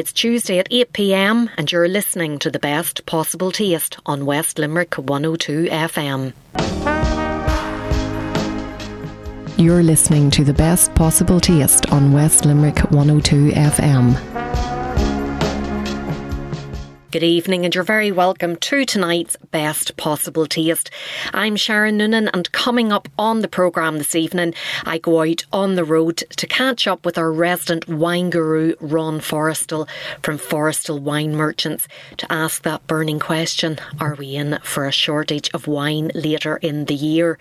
It's 0.00 0.14
Tuesday 0.14 0.58
at 0.58 0.66
8 0.70 0.94
pm, 0.94 1.50
and 1.58 1.70
you're 1.70 1.86
listening 1.86 2.38
to 2.38 2.50
the 2.50 2.58
best 2.58 3.04
possible 3.04 3.52
taste 3.52 3.98
on 4.06 4.24
West 4.24 4.58
Limerick 4.58 4.94
102 4.94 5.66
FM. 5.66 6.32
You're 9.58 9.82
listening 9.82 10.30
to 10.30 10.42
the 10.42 10.54
best 10.54 10.94
possible 10.94 11.38
taste 11.38 11.92
on 11.92 12.14
West 12.14 12.46
Limerick 12.46 12.78
102 12.90 13.50
FM. 13.50 14.29
Good 17.12 17.24
evening, 17.24 17.64
and 17.64 17.74
you're 17.74 17.82
very 17.82 18.12
welcome 18.12 18.54
to 18.54 18.84
tonight's 18.84 19.34
Best 19.50 19.96
Possible 19.96 20.46
Taste. 20.46 20.90
I'm 21.34 21.56
Sharon 21.56 21.96
Noonan, 21.96 22.28
and 22.28 22.52
coming 22.52 22.92
up 22.92 23.08
on 23.18 23.40
the 23.40 23.48
programme 23.48 23.98
this 23.98 24.14
evening, 24.14 24.54
I 24.84 24.98
go 24.98 25.20
out 25.22 25.44
on 25.52 25.74
the 25.74 25.82
road 25.82 26.18
to 26.18 26.46
catch 26.46 26.86
up 26.86 27.04
with 27.04 27.18
our 27.18 27.32
resident 27.32 27.88
wine 27.88 28.30
guru, 28.30 28.76
Ron 28.78 29.18
Forrestal 29.18 29.88
from 30.22 30.38
Forrestal 30.38 31.00
Wine 31.00 31.34
Merchants, 31.34 31.88
to 32.18 32.32
ask 32.32 32.62
that 32.62 32.86
burning 32.86 33.18
question 33.18 33.80
Are 33.98 34.14
we 34.14 34.36
in 34.36 34.60
for 34.62 34.86
a 34.86 34.92
shortage 34.92 35.50
of 35.52 35.66
wine 35.66 36.12
later 36.14 36.58
in 36.58 36.84
the 36.84 36.94
year? 36.94 37.40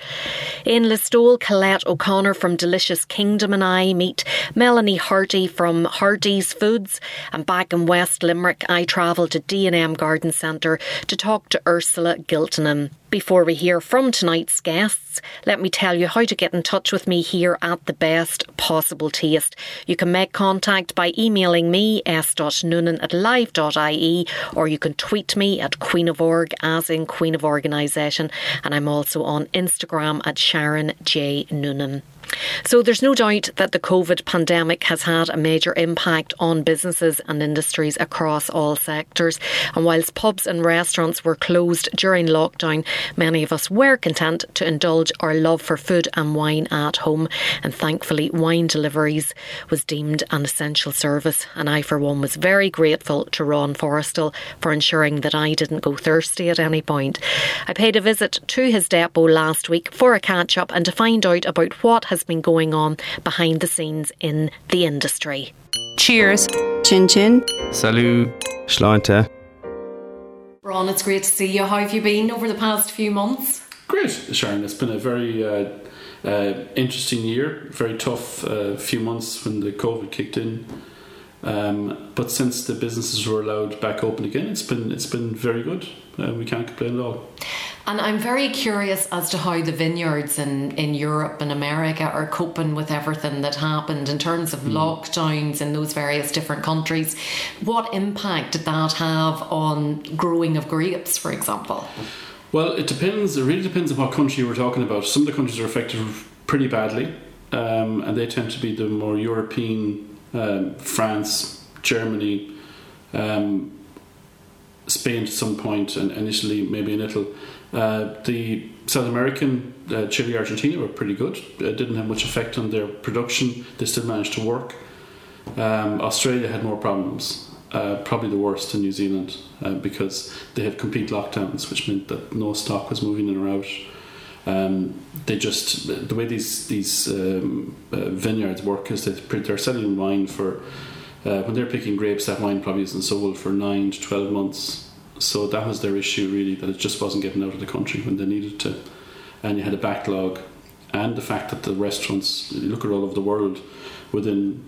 In 0.65 0.85
Listowel, 0.85 1.39
Colette 1.39 1.85
O'Connor 1.85 2.33
from 2.33 2.55
Delicious 2.55 3.05
Kingdom 3.05 3.53
and 3.53 3.63
I 3.63 3.93
meet 3.93 4.23
Melanie 4.55 4.95
Hardy 4.95 5.45
from 5.45 5.85
Hardy's 5.85 6.53
Foods, 6.53 6.99
and 7.31 7.45
back 7.45 7.71
in 7.71 7.85
West 7.85 8.23
Limerick, 8.23 8.65
I 8.67 8.83
travel 8.83 9.27
to 9.27 9.39
D&M 9.59 9.93
Garden 9.93 10.31
Centre 10.31 10.79
to 11.07 11.17
talk 11.17 11.49
to 11.49 11.61
Ursula 11.67 12.17
Giltenham. 12.17 12.91
Before 13.09 13.43
we 13.43 13.55
hear 13.55 13.81
from 13.81 14.11
tonight's 14.11 14.61
guests, 14.61 15.19
let 15.47 15.59
me 15.59 15.71
tell 15.71 15.95
you 15.95 16.07
how 16.07 16.25
to 16.25 16.35
get 16.35 16.53
in 16.53 16.61
touch 16.61 16.91
with 16.91 17.07
me 17.07 17.21
here 17.21 17.57
at 17.59 17.83
the 17.87 17.93
best 17.93 18.45
possible 18.55 19.09
taste. 19.09 19.55
You 19.87 19.95
can 19.95 20.11
make 20.11 20.31
contact 20.31 20.93
by 20.93 21.13
emailing 21.17 21.71
me 21.71 22.03
s.noonan 22.05 22.99
at 23.01 23.11
live.ie 23.11 24.27
or 24.55 24.67
you 24.67 24.77
can 24.77 24.93
tweet 24.93 25.35
me 25.35 25.59
at 25.59 25.79
Queen 25.79 26.07
of 26.07 26.21
Org 26.21 26.53
as 26.61 26.91
in 26.91 27.07
Queen 27.07 27.33
of 27.33 27.43
Organisation 27.43 28.29
and 28.63 28.75
I'm 28.75 28.87
also 28.87 29.23
on 29.23 29.47
Instagram 29.47 30.21
at 30.25 30.37
Sharon 30.37 30.93
J 31.01 31.47
Noonan. 31.49 32.03
So 32.65 32.81
there's 32.81 33.01
no 33.01 33.15
doubt 33.15 33.49
that 33.55 33.71
the 33.71 33.79
COVID 33.79 34.25
pandemic 34.25 34.83
has 34.85 35.03
had 35.03 35.29
a 35.29 35.37
major 35.37 35.73
impact 35.75 36.33
on 36.39 36.63
businesses 36.63 37.19
and 37.27 37.41
industries 37.41 37.97
across 37.99 38.49
all 38.49 38.75
sectors. 38.75 39.39
And 39.75 39.85
whilst 39.85 40.15
pubs 40.15 40.45
and 40.45 40.63
restaurants 40.63 41.23
were 41.23 41.35
closed 41.35 41.89
during 41.95 42.27
lockdown, 42.27 42.85
many 43.15 43.43
of 43.43 43.53
us 43.53 43.69
were 43.69 43.97
content 43.97 44.45
to 44.55 44.67
indulge 44.67 45.11
our 45.19 45.33
love 45.33 45.61
for 45.61 45.77
food 45.77 46.07
and 46.13 46.35
wine 46.35 46.67
at 46.71 46.97
home. 46.97 47.27
And 47.63 47.73
thankfully, 47.73 48.29
wine 48.31 48.67
deliveries 48.67 49.33
was 49.69 49.83
deemed 49.83 50.23
an 50.31 50.45
essential 50.45 50.91
service. 50.91 51.45
And 51.55 51.69
I, 51.69 51.81
for 51.81 51.99
one, 51.99 52.21
was 52.21 52.35
very 52.35 52.69
grateful 52.69 53.25
to 53.25 53.43
Ron 53.43 53.73
Forrestal 53.73 54.33
for 54.61 54.71
ensuring 54.71 55.21
that 55.21 55.35
I 55.35 55.53
didn't 55.53 55.83
go 55.83 55.95
thirsty 55.95 56.49
at 56.49 56.59
any 56.59 56.81
point. 56.81 57.19
I 57.67 57.73
paid 57.73 57.95
a 57.95 58.01
visit 58.01 58.39
to 58.47 58.71
his 58.71 58.89
depot 58.89 59.27
last 59.27 59.69
week 59.69 59.93
for 59.93 60.15
a 60.15 60.19
catch 60.19 60.57
up 60.57 60.71
and 60.73 60.85
to 60.85 60.91
find 60.91 61.25
out 61.25 61.45
about 61.45 61.83
what 61.83 62.05
has 62.05 62.23
been 62.23 62.41
going 62.41 62.73
on 62.73 62.97
behind 63.23 63.61
the 63.61 63.67
scenes 63.67 64.11
in 64.19 64.51
the 64.69 64.85
industry. 64.85 65.53
Cheers. 65.97 66.47
Chin 66.83 67.07
chin. 67.07 67.43
Salut. 67.71 68.29
Schleunte. 68.67 69.38
Ron, 70.69 70.87
it's 70.87 71.01
great 71.01 71.23
to 71.23 71.31
see 71.31 71.47
you. 71.47 71.63
How 71.63 71.79
have 71.79 71.95
you 71.95 72.01
been 72.01 72.29
over 72.29 72.47
the 72.47 72.53
past 72.53 72.91
few 72.91 73.09
months? 73.09 73.67
Great, 73.87 74.11
Sharon. 74.11 74.63
It's 74.63 74.75
been 74.75 74.91
a 74.91 74.99
very 74.99 75.43
uh, 75.43 75.67
uh, 76.23 76.65
interesting 76.75 77.21
year, 77.21 77.69
very 77.71 77.97
tough 77.97 78.43
uh, 78.43 78.77
few 78.77 78.99
months 78.99 79.43
when 79.43 79.61
the 79.61 79.71
COVID 79.71 80.11
kicked 80.11 80.37
in. 80.37 80.67
Um, 81.41 82.11
but 82.15 82.31
since 82.31 82.67
the 82.67 82.73
businesses 82.73 83.25
were 83.25 83.41
allowed 83.41 83.79
back 83.79 84.03
open 84.03 84.25
again, 84.25 84.47
it's 84.47 84.61
been 84.61 84.91
it's 84.91 85.05
been 85.05 85.33
very 85.33 85.63
good. 85.63 85.87
Uh, 86.17 86.33
we 86.33 86.43
can't 86.43 86.67
complain 86.67 86.99
at 86.99 87.05
all. 87.05 87.29
And 87.87 87.99
I'm 88.01 88.19
very 88.19 88.49
curious 88.49 89.07
as 89.11 89.29
to 89.31 89.37
how 89.37 89.61
the 89.61 89.71
vineyards 89.71 90.37
in, 90.37 90.71
in 90.71 90.93
Europe 90.93 91.41
and 91.41 91.51
America 91.51 92.03
are 92.03 92.27
coping 92.27 92.75
with 92.75 92.91
everything 92.91 93.41
that 93.41 93.55
happened 93.55 94.09
in 94.09 94.19
terms 94.19 94.53
of 94.53 94.59
mm. 94.59 94.73
lockdowns 94.73 95.59
in 95.61 95.73
those 95.73 95.93
various 95.93 96.31
different 96.31 96.61
countries. 96.61 97.17
What 97.63 97.91
impact 97.93 98.51
did 98.51 98.65
that 98.65 98.93
have 98.93 99.41
on 99.43 100.03
growing 100.15 100.57
of 100.57 100.67
grapes, 100.67 101.17
for 101.17 101.31
example? 101.31 101.87
Well, 102.51 102.73
it 102.73 102.85
depends. 102.85 103.37
It 103.37 103.43
really 103.43 103.63
depends 103.63 103.91
on 103.91 103.97
what 103.97 104.11
country 104.11 104.43
we're 104.43 104.55
talking 104.55 104.83
about. 104.83 105.05
Some 105.05 105.23
of 105.23 105.27
the 105.27 105.33
countries 105.33 105.59
are 105.59 105.65
affected 105.65 106.05
pretty 106.47 106.67
badly, 106.67 107.13
um, 107.51 108.01
and 108.01 108.17
they 108.17 108.27
tend 108.27 108.51
to 108.51 108.59
be 108.59 108.75
the 108.75 108.87
more 108.87 109.17
European, 109.17 110.08
um, 110.33 110.75
France, 110.75 111.65
Germany, 111.81 112.55
um, 113.13 113.71
Spain 114.87 115.23
at 115.23 115.29
some 115.29 115.55
point, 115.55 115.95
and 115.95 116.11
initially 116.11 116.61
maybe 116.63 116.93
in 116.93 117.01
Italy. 117.01 117.27
Uh, 117.71 118.15
the 118.23 118.69
South 118.87 119.07
American, 119.07 119.73
uh, 119.93 120.07
Chile, 120.07 120.37
Argentina 120.37 120.79
were 120.79 120.87
pretty 120.87 121.13
good. 121.13 121.37
It 121.59 121.77
didn't 121.77 121.95
have 121.95 122.07
much 122.07 122.23
effect 122.23 122.57
on 122.57 122.71
their 122.71 122.87
production. 122.87 123.65
They 123.77 123.85
still 123.85 124.05
managed 124.05 124.33
to 124.33 124.45
work. 124.45 124.75
Um, 125.57 126.01
Australia 126.01 126.47
had 126.47 126.63
more 126.63 126.77
problems, 126.77 127.49
uh, 127.71 127.97
probably 127.97 128.29
the 128.29 128.37
worst 128.37 128.73
in 128.73 128.81
New 128.81 128.91
Zealand, 128.91 129.37
uh, 129.61 129.73
because 129.73 130.35
they 130.55 130.63
had 130.63 130.77
complete 130.77 131.09
lockdowns, 131.09 131.69
which 131.69 131.87
meant 131.87 132.07
that 132.07 132.33
no 132.33 132.53
stock 132.53 132.89
was 132.89 133.01
moving 133.01 133.27
in 133.27 133.37
or 133.37 133.49
out. 133.49 133.67
Um, 134.45 134.99
they 135.25 135.37
just 135.37 135.87
the 136.07 136.15
way 136.15 136.25
these 136.25 136.67
these 136.67 137.07
um, 137.07 137.75
uh, 137.91 138.09
vineyards 138.09 138.63
work 138.63 138.89
is 138.91 139.05
they 139.05 139.39
they're 139.39 139.57
selling 139.57 139.97
wine 139.97 140.27
for 140.27 140.61
uh, 141.25 141.41
when 141.43 141.53
they're 141.53 141.65
picking 141.65 141.95
grapes. 141.95 142.25
That 142.25 142.39
wine 142.39 142.61
probably 142.61 142.83
isn't 142.83 143.03
sold 143.03 143.37
for 143.37 143.49
nine 143.49 143.91
to 143.91 144.01
twelve 144.01 144.31
months 144.31 144.89
so 145.19 145.47
that 145.47 145.67
was 145.67 145.81
their 145.81 145.97
issue, 145.97 146.29
really, 146.29 146.55
that 146.55 146.69
it 146.69 146.77
just 146.77 147.01
wasn't 147.01 147.23
getting 147.23 147.43
out 147.43 147.53
of 147.53 147.59
the 147.59 147.65
country 147.65 148.01
when 148.01 148.17
they 148.17 148.25
needed 148.25 148.59
to. 148.61 148.75
And 149.43 149.57
you 149.57 149.63
had 149.63 149.73
a 149.73 149.77
backlog, 149.77 150.39
and 150.93 151.15
the 151.15 151.21
fact 151.21 151.49
that 151.51 151.63
the 151.63 151.73
restaurants, 151.73 152.51
look 152.53 152.85
at 152.85 152.91
all 152.91 153.03
over 153.03 153.13
the 153.13 153.21
world, 153.21 153.59
within 154.11 154.65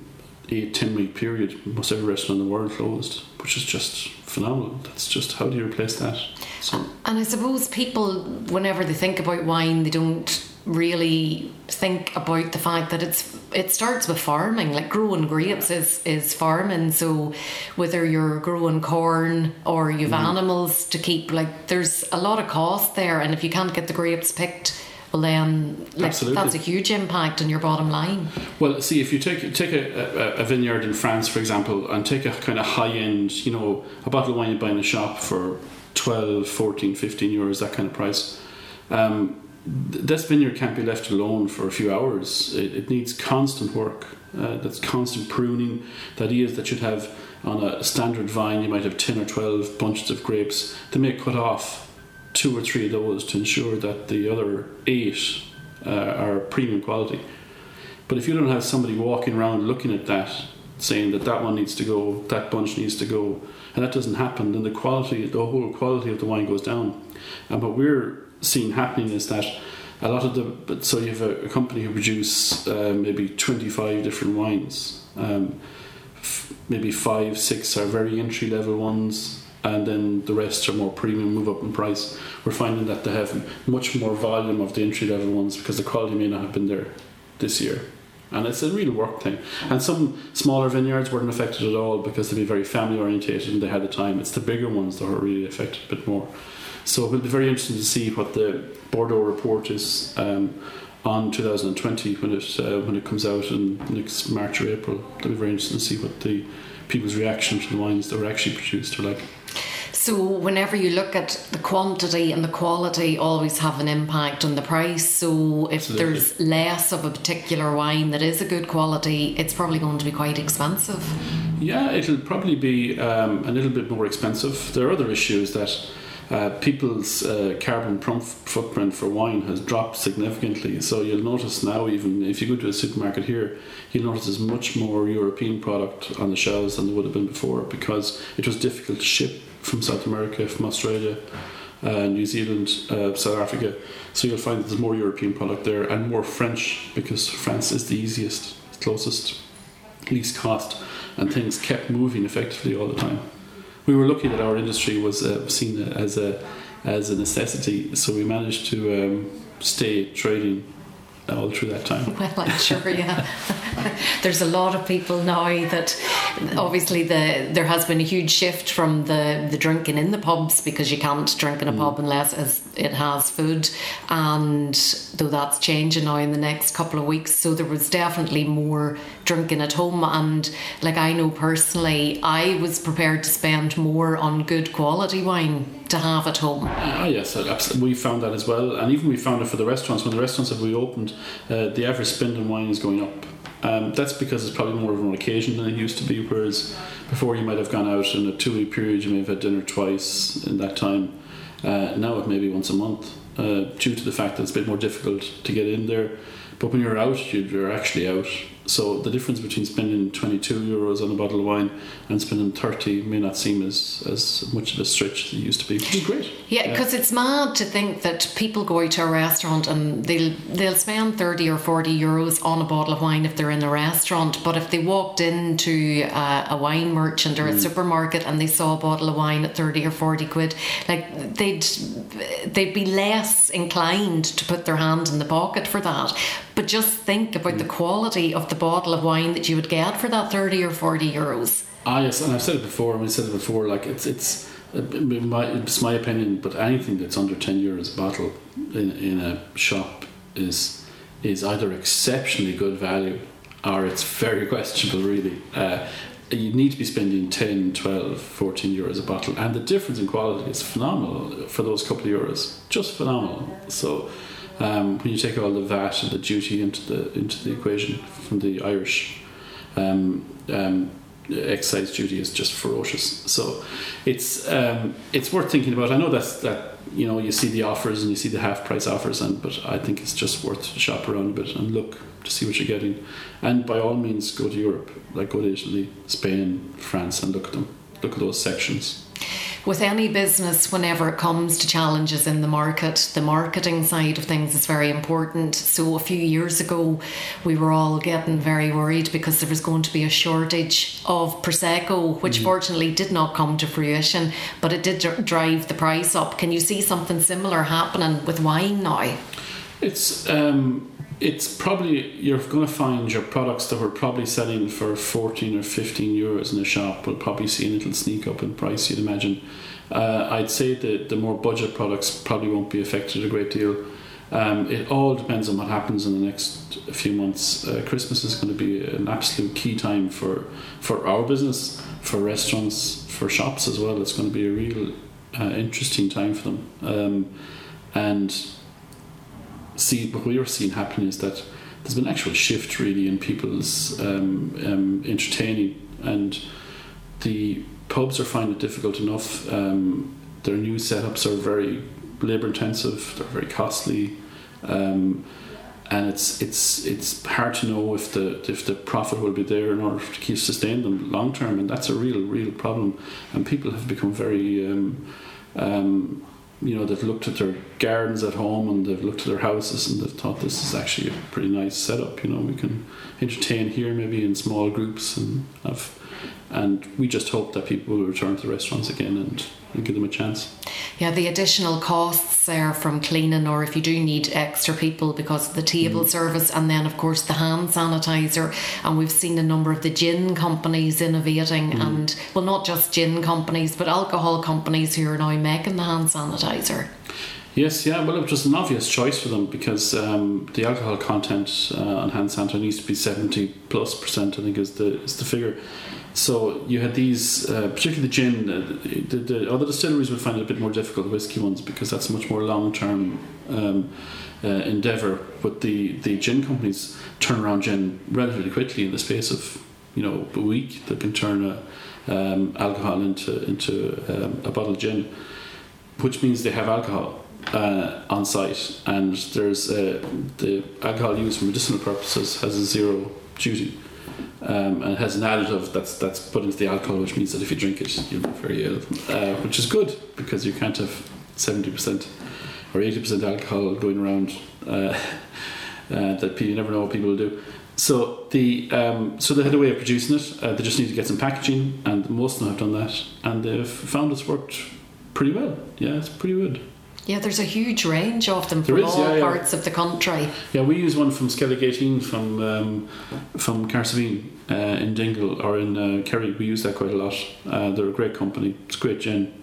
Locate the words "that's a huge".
26.17-26.89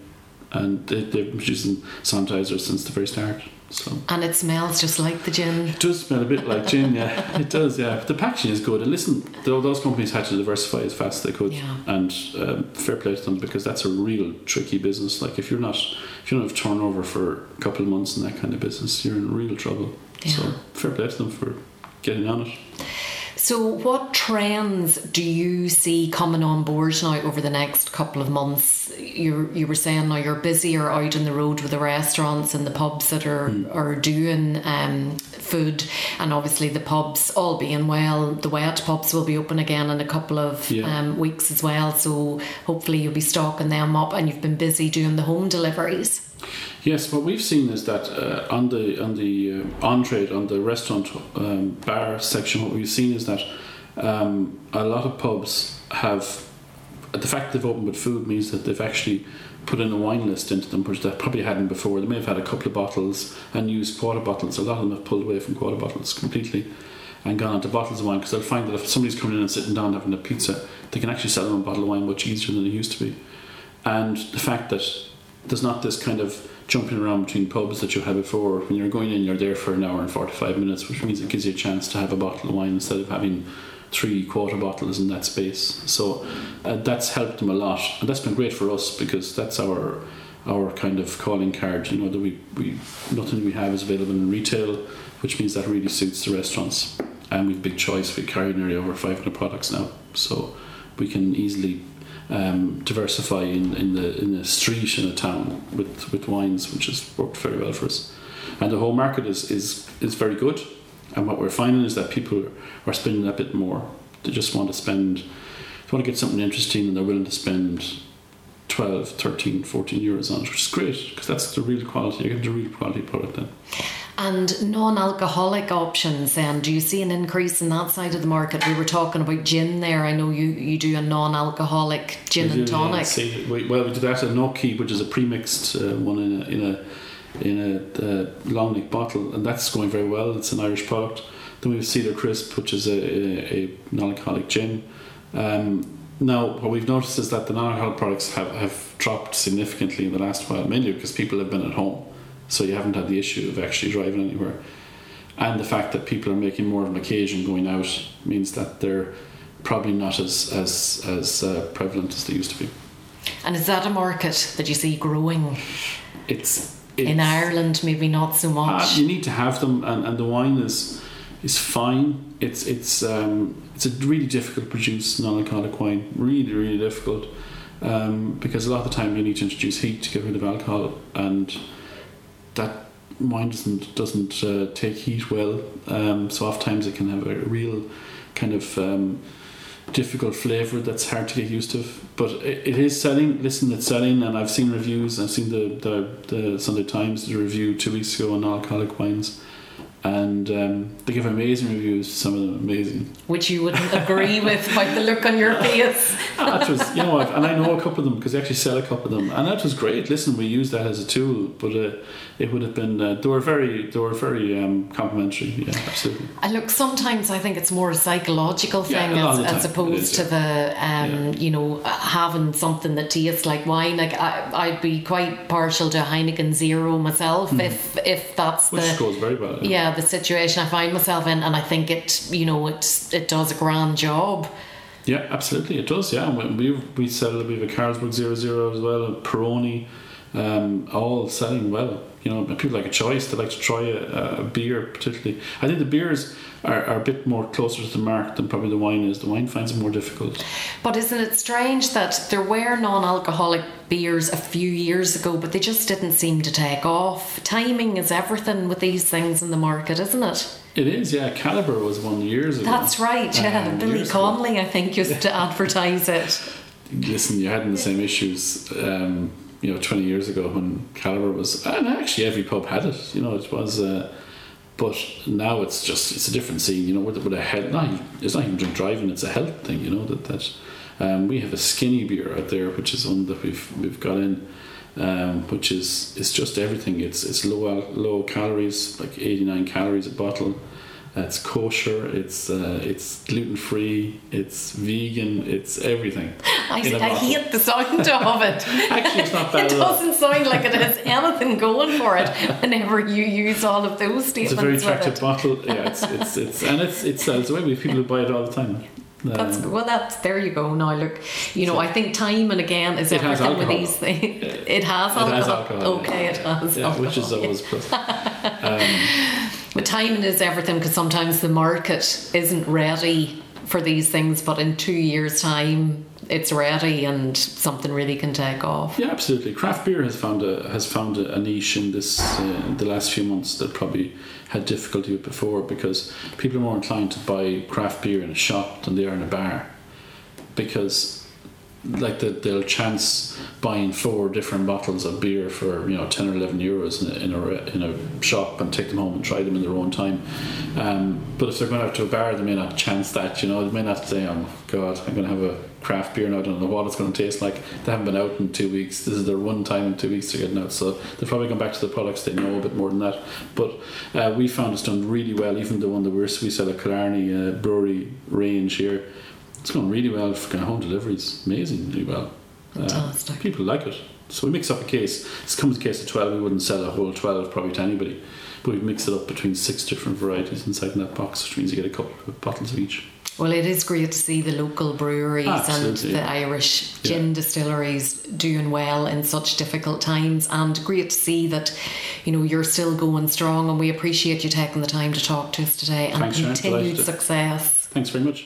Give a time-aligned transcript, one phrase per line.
[0.51, 3.41] and they, they've been producing sanitizers since the very start.
[3.71, 5.67] So And it smells just like the gin.
[5.67, 6.95] it does smell a bit like gin.
[6.95, 7.77] Yeah, it does.
[7.77, 8.81] Yeah, but the packaging is good.
[8.81, 11.75] And listen, those companies had to diversify as fast as they could, Yeah.
[11.85, 15.21] and um, fair play to them because that's a real tricky business.
[15.21, 15.75] Like if you're not,
[16.23, 19.05] if you don't have turnover for a couple of months in that kind of business,
[19.05, 19.93] you're in real trouble.
[20.23, 20.31] Yeah.
[20.31, 21.53] So fair play to them for
[22.01, 22.57] getting on it.
[23.41, 28.29] So, what trends do you see coming on board now over the next couple of
[28.29, 28.91] months?
[28.99, 32.67] You you were saying now you're busier out on the road with the restaurants and
[32.67, 35.85] the pubs that are are doing um, food,
[36.19, 40.01] and obviously the pubs, all being well, the wet pubs will be open again in
[40.01, 40.99] a couple of Yeah.
[40.99, 41.93] um, weeks as well.
[41.95, 46.28] So hopefully you'll be stocking them up, and you've been busy doing the home deliveries.
[46.83, 50.47] Yes, what we've seen is that uh, on the on the uh, on trade on
[50.47, 53.45] the restaurant um, bar section, what we've seen is that
[53.97, 56.45] um, a lot of pubs have
[57.11, 59.25] the fact they've opened with food means that they've actually
[59.65, 61.99] put in a wine list into them, which they probably hadn't before.
[61.99, 64.57] They may have had a couple of bottles and used quarter bottles.
[64.57, 66.71] A lot of them have pulled away from quarter bottles completely
[67.25, 69.41] and gone on to bottles of wine because they'll find that if somebody's coming in
[69.41, 72.07] and sitting down having a pizza, they can actually sell them a bottle of wine
[72.07, 73.15] much easier than it used to be.
[73.85, 74.81] And the fact that
[75.49, 78.59] there's not this kind of jumping around between pubs that you had before.
[78.59, 81.29] When you're going in, you're there for an hour and 45 minutes, which means it
[81.29, 83.45] gives you a chance to have a bottle of wine instead of having
[83.91, 85.83] three quarter bottles in that space.
[85.91, 86.25] So
[86.63, 90.01] uh, that's helped them a lot, and that's been great for us because that's our
[90.45, 91.91] our kind of calling card.
[91.91, 92.79] You know that we, we
[93.11, 94.75] nothing we have is available in retail,
[95.21, 96.97] which means that really suits the restaurants.
[97.31, 98.15] And we've big choice.
[98.15, 100.55] We carry nearly over 500 products now, so
[100.97, 101.81] we can easily
[102.29, 106.85] um, diversify in, in the in the street in a town with, with wines, which
[106.85, 108.13] has worked very well for us.
[108.59, 110.61] And the whole market is, is, is very good.
[111.15, 112.51] And what we're finding is that people
[112.85, 113.89] are spending a bit more.
[114.23, 117.31] They just want to spend, they want to get something interesting and they're willing to
[117.31, 117.99] spend
[118.67, 122.25] 12, 13, 14 euros on it, which is great because that's the real quality.
[122.25, 123.49] You get the real quality product then.
[124.21, 128.67] And non-alcoholic options, then, do you see an increase in that side of the market?
[128.67, 130.03] We were talking about gin there.
[130.03, 133.05] I know you, you do a non-alcoholic gin We and tonic.
[133.05, 136.41] see, we, well, we do that at Noki, which is a pre-mixed uh, one in
[136.41, 136.85] a in a
[137.39, 140.35] in a uh, long neck bottle, and that's going very well.
[140.37, 141.23] It's an Irish product.
[141.61, 144.83] Then we have Cedar Crisp, which is a, a, a non-alcoholic gin.
[145.33, 150.11] Um, now, what we've noticed is that the non-alcoholic products have, have dropped significantly in
[150.11, 152.03] the last while, mainly because people have been at home,
[152.49, 154.59] so you haven't had the issue of actually driving anywhere.
[155.37, 157.87] And the fact that people are making more of an occasion going out
[158.25, 159.13] means that they're
[159.63, 162.69] probably not as as as uh, prevalent as they used to be.
[163.45, 165.57] And is that a market that you see growing
[166.27, 167.81] It's, in Ireland?
[167.83, 168.97] Maybe not so Uh, much.
[168.97, 171.01] you need to have them, and, and the wine is
[171.43, 172.35] is fine.
[172.41, 176.01] It's it's um, it's a really difficult to produce non-alcoholic wine.
[176.17, 177.25] Really, really difficult
[177.81, 180.35] um, because a lot of the time you need to introduce heat to get rid
[180.35, 181.57] of alcohol, and
[182.59, 182.85] that
[183.19, 185.61] wine doesn't doesn't uh, take heat well.
[185.87, 187.83] Um, so oftentimes it can have a real
[188.35, 189.21] kind of um,
[189.93, 191.83] difficult flavour that's hard to get used to.
[192.15, 193.41] But it, it is selling.
[193.41, 195.19] Listen, it's selling, and I've seen reviews.
[195.19, 199.41] I've seen the the, the Sunday Times a review two weeks ago on alcoholic wines,
[200.03, 202.11] and um, they give amazing reviews.
[202.11, 203.13] Some of them amazing.
[203.27, 206.15] Which you wouldn't agree with by the look on your face.
[206.37, 208.77] That was, you know, and I know a couple of them because they actually sell
[208.77, 210.09] a couple of them, and that was great.
[210.09, 211.97] Listen, we used that as a tool, but uh,
[212.39, 213.01] it would have been.
[213.01, 215.49] Uh, they were very, they were very um, complimentary.
[215.49, 216.27] Yeah, absolutely.
[216.41, 220.11] And look, sometimes I think it's more a psychological thing Yeah, as, as opposed is,
[220.13, 223.97] to the, um, you know, having something that tastes like wine.
[223.97, 228.71] Like I, I'd be quite partial to Heineken Zero myself if if that's.
[228.71, 229.59] Which the goes very well.
[229.61, 233.27] yeah the situation I find myself in, and I think it, you know, it it
[233.27, 234.47] does a grand job.
[235.05, 236.13] Yeah, absolutely, it does.
[236.13, 239.87] Yeah, we we sell we have a Carlsberg Zero Zero as well, a Peroni,
[240.33, 242.03] um, all selling well.
[242.23, 243.27] You know, people like a choice.
[243.27, 245.41] They like to try a, a beer, particularly.
[245.61, 248.69] I think the beers are, are a bit more closer to the mark than probably
[248.69, 249.19] the wine is.
[249.19, 250.43] The wine finds it more difficult.
[250.83, 255.51] But isn't it strange that there were non alcoholic beers a few years ago, but
[255.51, 257.43] they just didn't seem to take off?
[257.43, 260.59] Timing is everything with these things in the market, isn't it?
[260.75, 261.33] It is, yeah.
[261.33, 262.69] Kaliber was one years ago.
[262.69, 263.67] That's right, yeah.
[263.67, 264.11] Um, Billy ago.
[264.11, 266.41] Connolly, I think, used to advertise it.
[266.91, 268.71] Listen, you had the same issues.
[268.71, 273.15] Um, you know, twenty years ago when Kaliber was, and actually every pub had it.
[273.15, 273.79] You know, it was.
[273.79, 274.13] Uh,
[274.77, 274.95] but
[275.27, 276.87] now it's just it's a different scene.
[276.87, 277.89] You know, with, with a health, not,
[278.21, 279.81] it's not even drink driving; it's a health thing.
[279.81, 280.53] You know that that
[280.99, 284.17] um, we have a skinny beer out there, which is one that we've we've got
[284.17, 284.47] in,
[284.95, 287.01] um, which is it's just everything.
[287.01, 290.55] It's it's low low calories, like eighty nine calories a bottle.
[291.15, 292.07] It's kosher.
[292.07, 294.21] It's uh, it's gluten free.
[294.31, 295.47] It's vegan.
[295.47, 296.33] It's everything.
[296.71, 298.67] I, I hate the sound of it.
[298.91, 302.29] Actually, it's not bad It doesn't sound like it has anything going for it
[302.61, 305.21] whenever you use all of those statements, It's a very attractive it.
[305.21, 305.57] bottle.
[305.65, 307.63] Yeah, it's, it's, it's and it's it sells away.
[307.63, 308.83] We people who buy it all the time.
[309.25, 309.83] That's Um, well.
[309.85, 310.73] That's there you go.
[310.75, 311.19] Now look,
[311.55, 314.43] you know, So- I think time and again is It everything with these things.
[314.43, 315.27] It has It alcohol.
[315.31, 315.83] has alcohol.
[315.99, 316.77] Okay, it has.
[316.77, 317.05] yeah, alcohol.
[317.05, 317.89] which is always plus.
[319.73, 324.75] But timing is everything because sometimes the market isn't ready for these things, but in
[324.75, 328.97] two years' time, it's ready and something really can take off.
[328.97, 329.53] Yeah, absolutely.
[329.53, 333.23] Craft beer has found a has found a, niche in this uh, the last few
[333.23, 334.15] months that probably
[334.49, 338.35] had difficulty with before because people are more inclined to buy craft beer in a
[338.35, 339.67] shop than they are in a bar
[340.55, 341.18] because
[341.85, 346.33] like the, they'll chance buying four different bottles of beer for you know 10 or
[346.35, 349.41] 11 euros in a, in a, in a shop and take them home and try
[349.43, 350.21] them in their own time.
[350.77, 353.47] Um, but if they're going out to a bar they may not chance that you
[353.47, 353.65] know.
[353.65, 356.41] They may not say oh god I'm going to have a craft beer now I
[356.41, 357.55] don't know what it's going to taste like.
[357.85, 359.05] They haven't been out in two weeks.
[359.05, 360.73] This is their one time in two weeks they're getting out.
[360.73, 363.19] So they've probably gone back to the products they know a bit more than that.
[363.55, 363.79] But
[364.13, 366.79] uh, we found it's done really well even the one that we're, we sell at
[366.79, 369.05] Killarney uh, brewery range here
[369.61, 371.45] it's going really well for kind of home deliveries.
[371.45, 372.31] Amazingly well.
[372.75, 373.95] Uh, people like it.
[374.29, 375.23] So we mix up a case.
[375.41, 376.33] This comes a case of 12.
[376.33, 378.21] We wouldn't sell a whole 12 probably to anybody.
[378.63, 381.81] But we mix it up between six different varieties inside that box, which means you
[381.81, 383.07] get a couple of bottles of each.
[383.39, 386.29] Well, it is great to see the local breweries and Absolutely, the yeah.
[386.29, 391.73] Irish gin distilleries doing well in such difficult times, and great to see that
[392.25, 393.69] you know you're still going strong.
[393.69, 396.97] And we appreciate you taking the time to talk to us today, and Thanks, continued
[396.97, 397.87] success.
[397.87, 398.45] Thanks very much.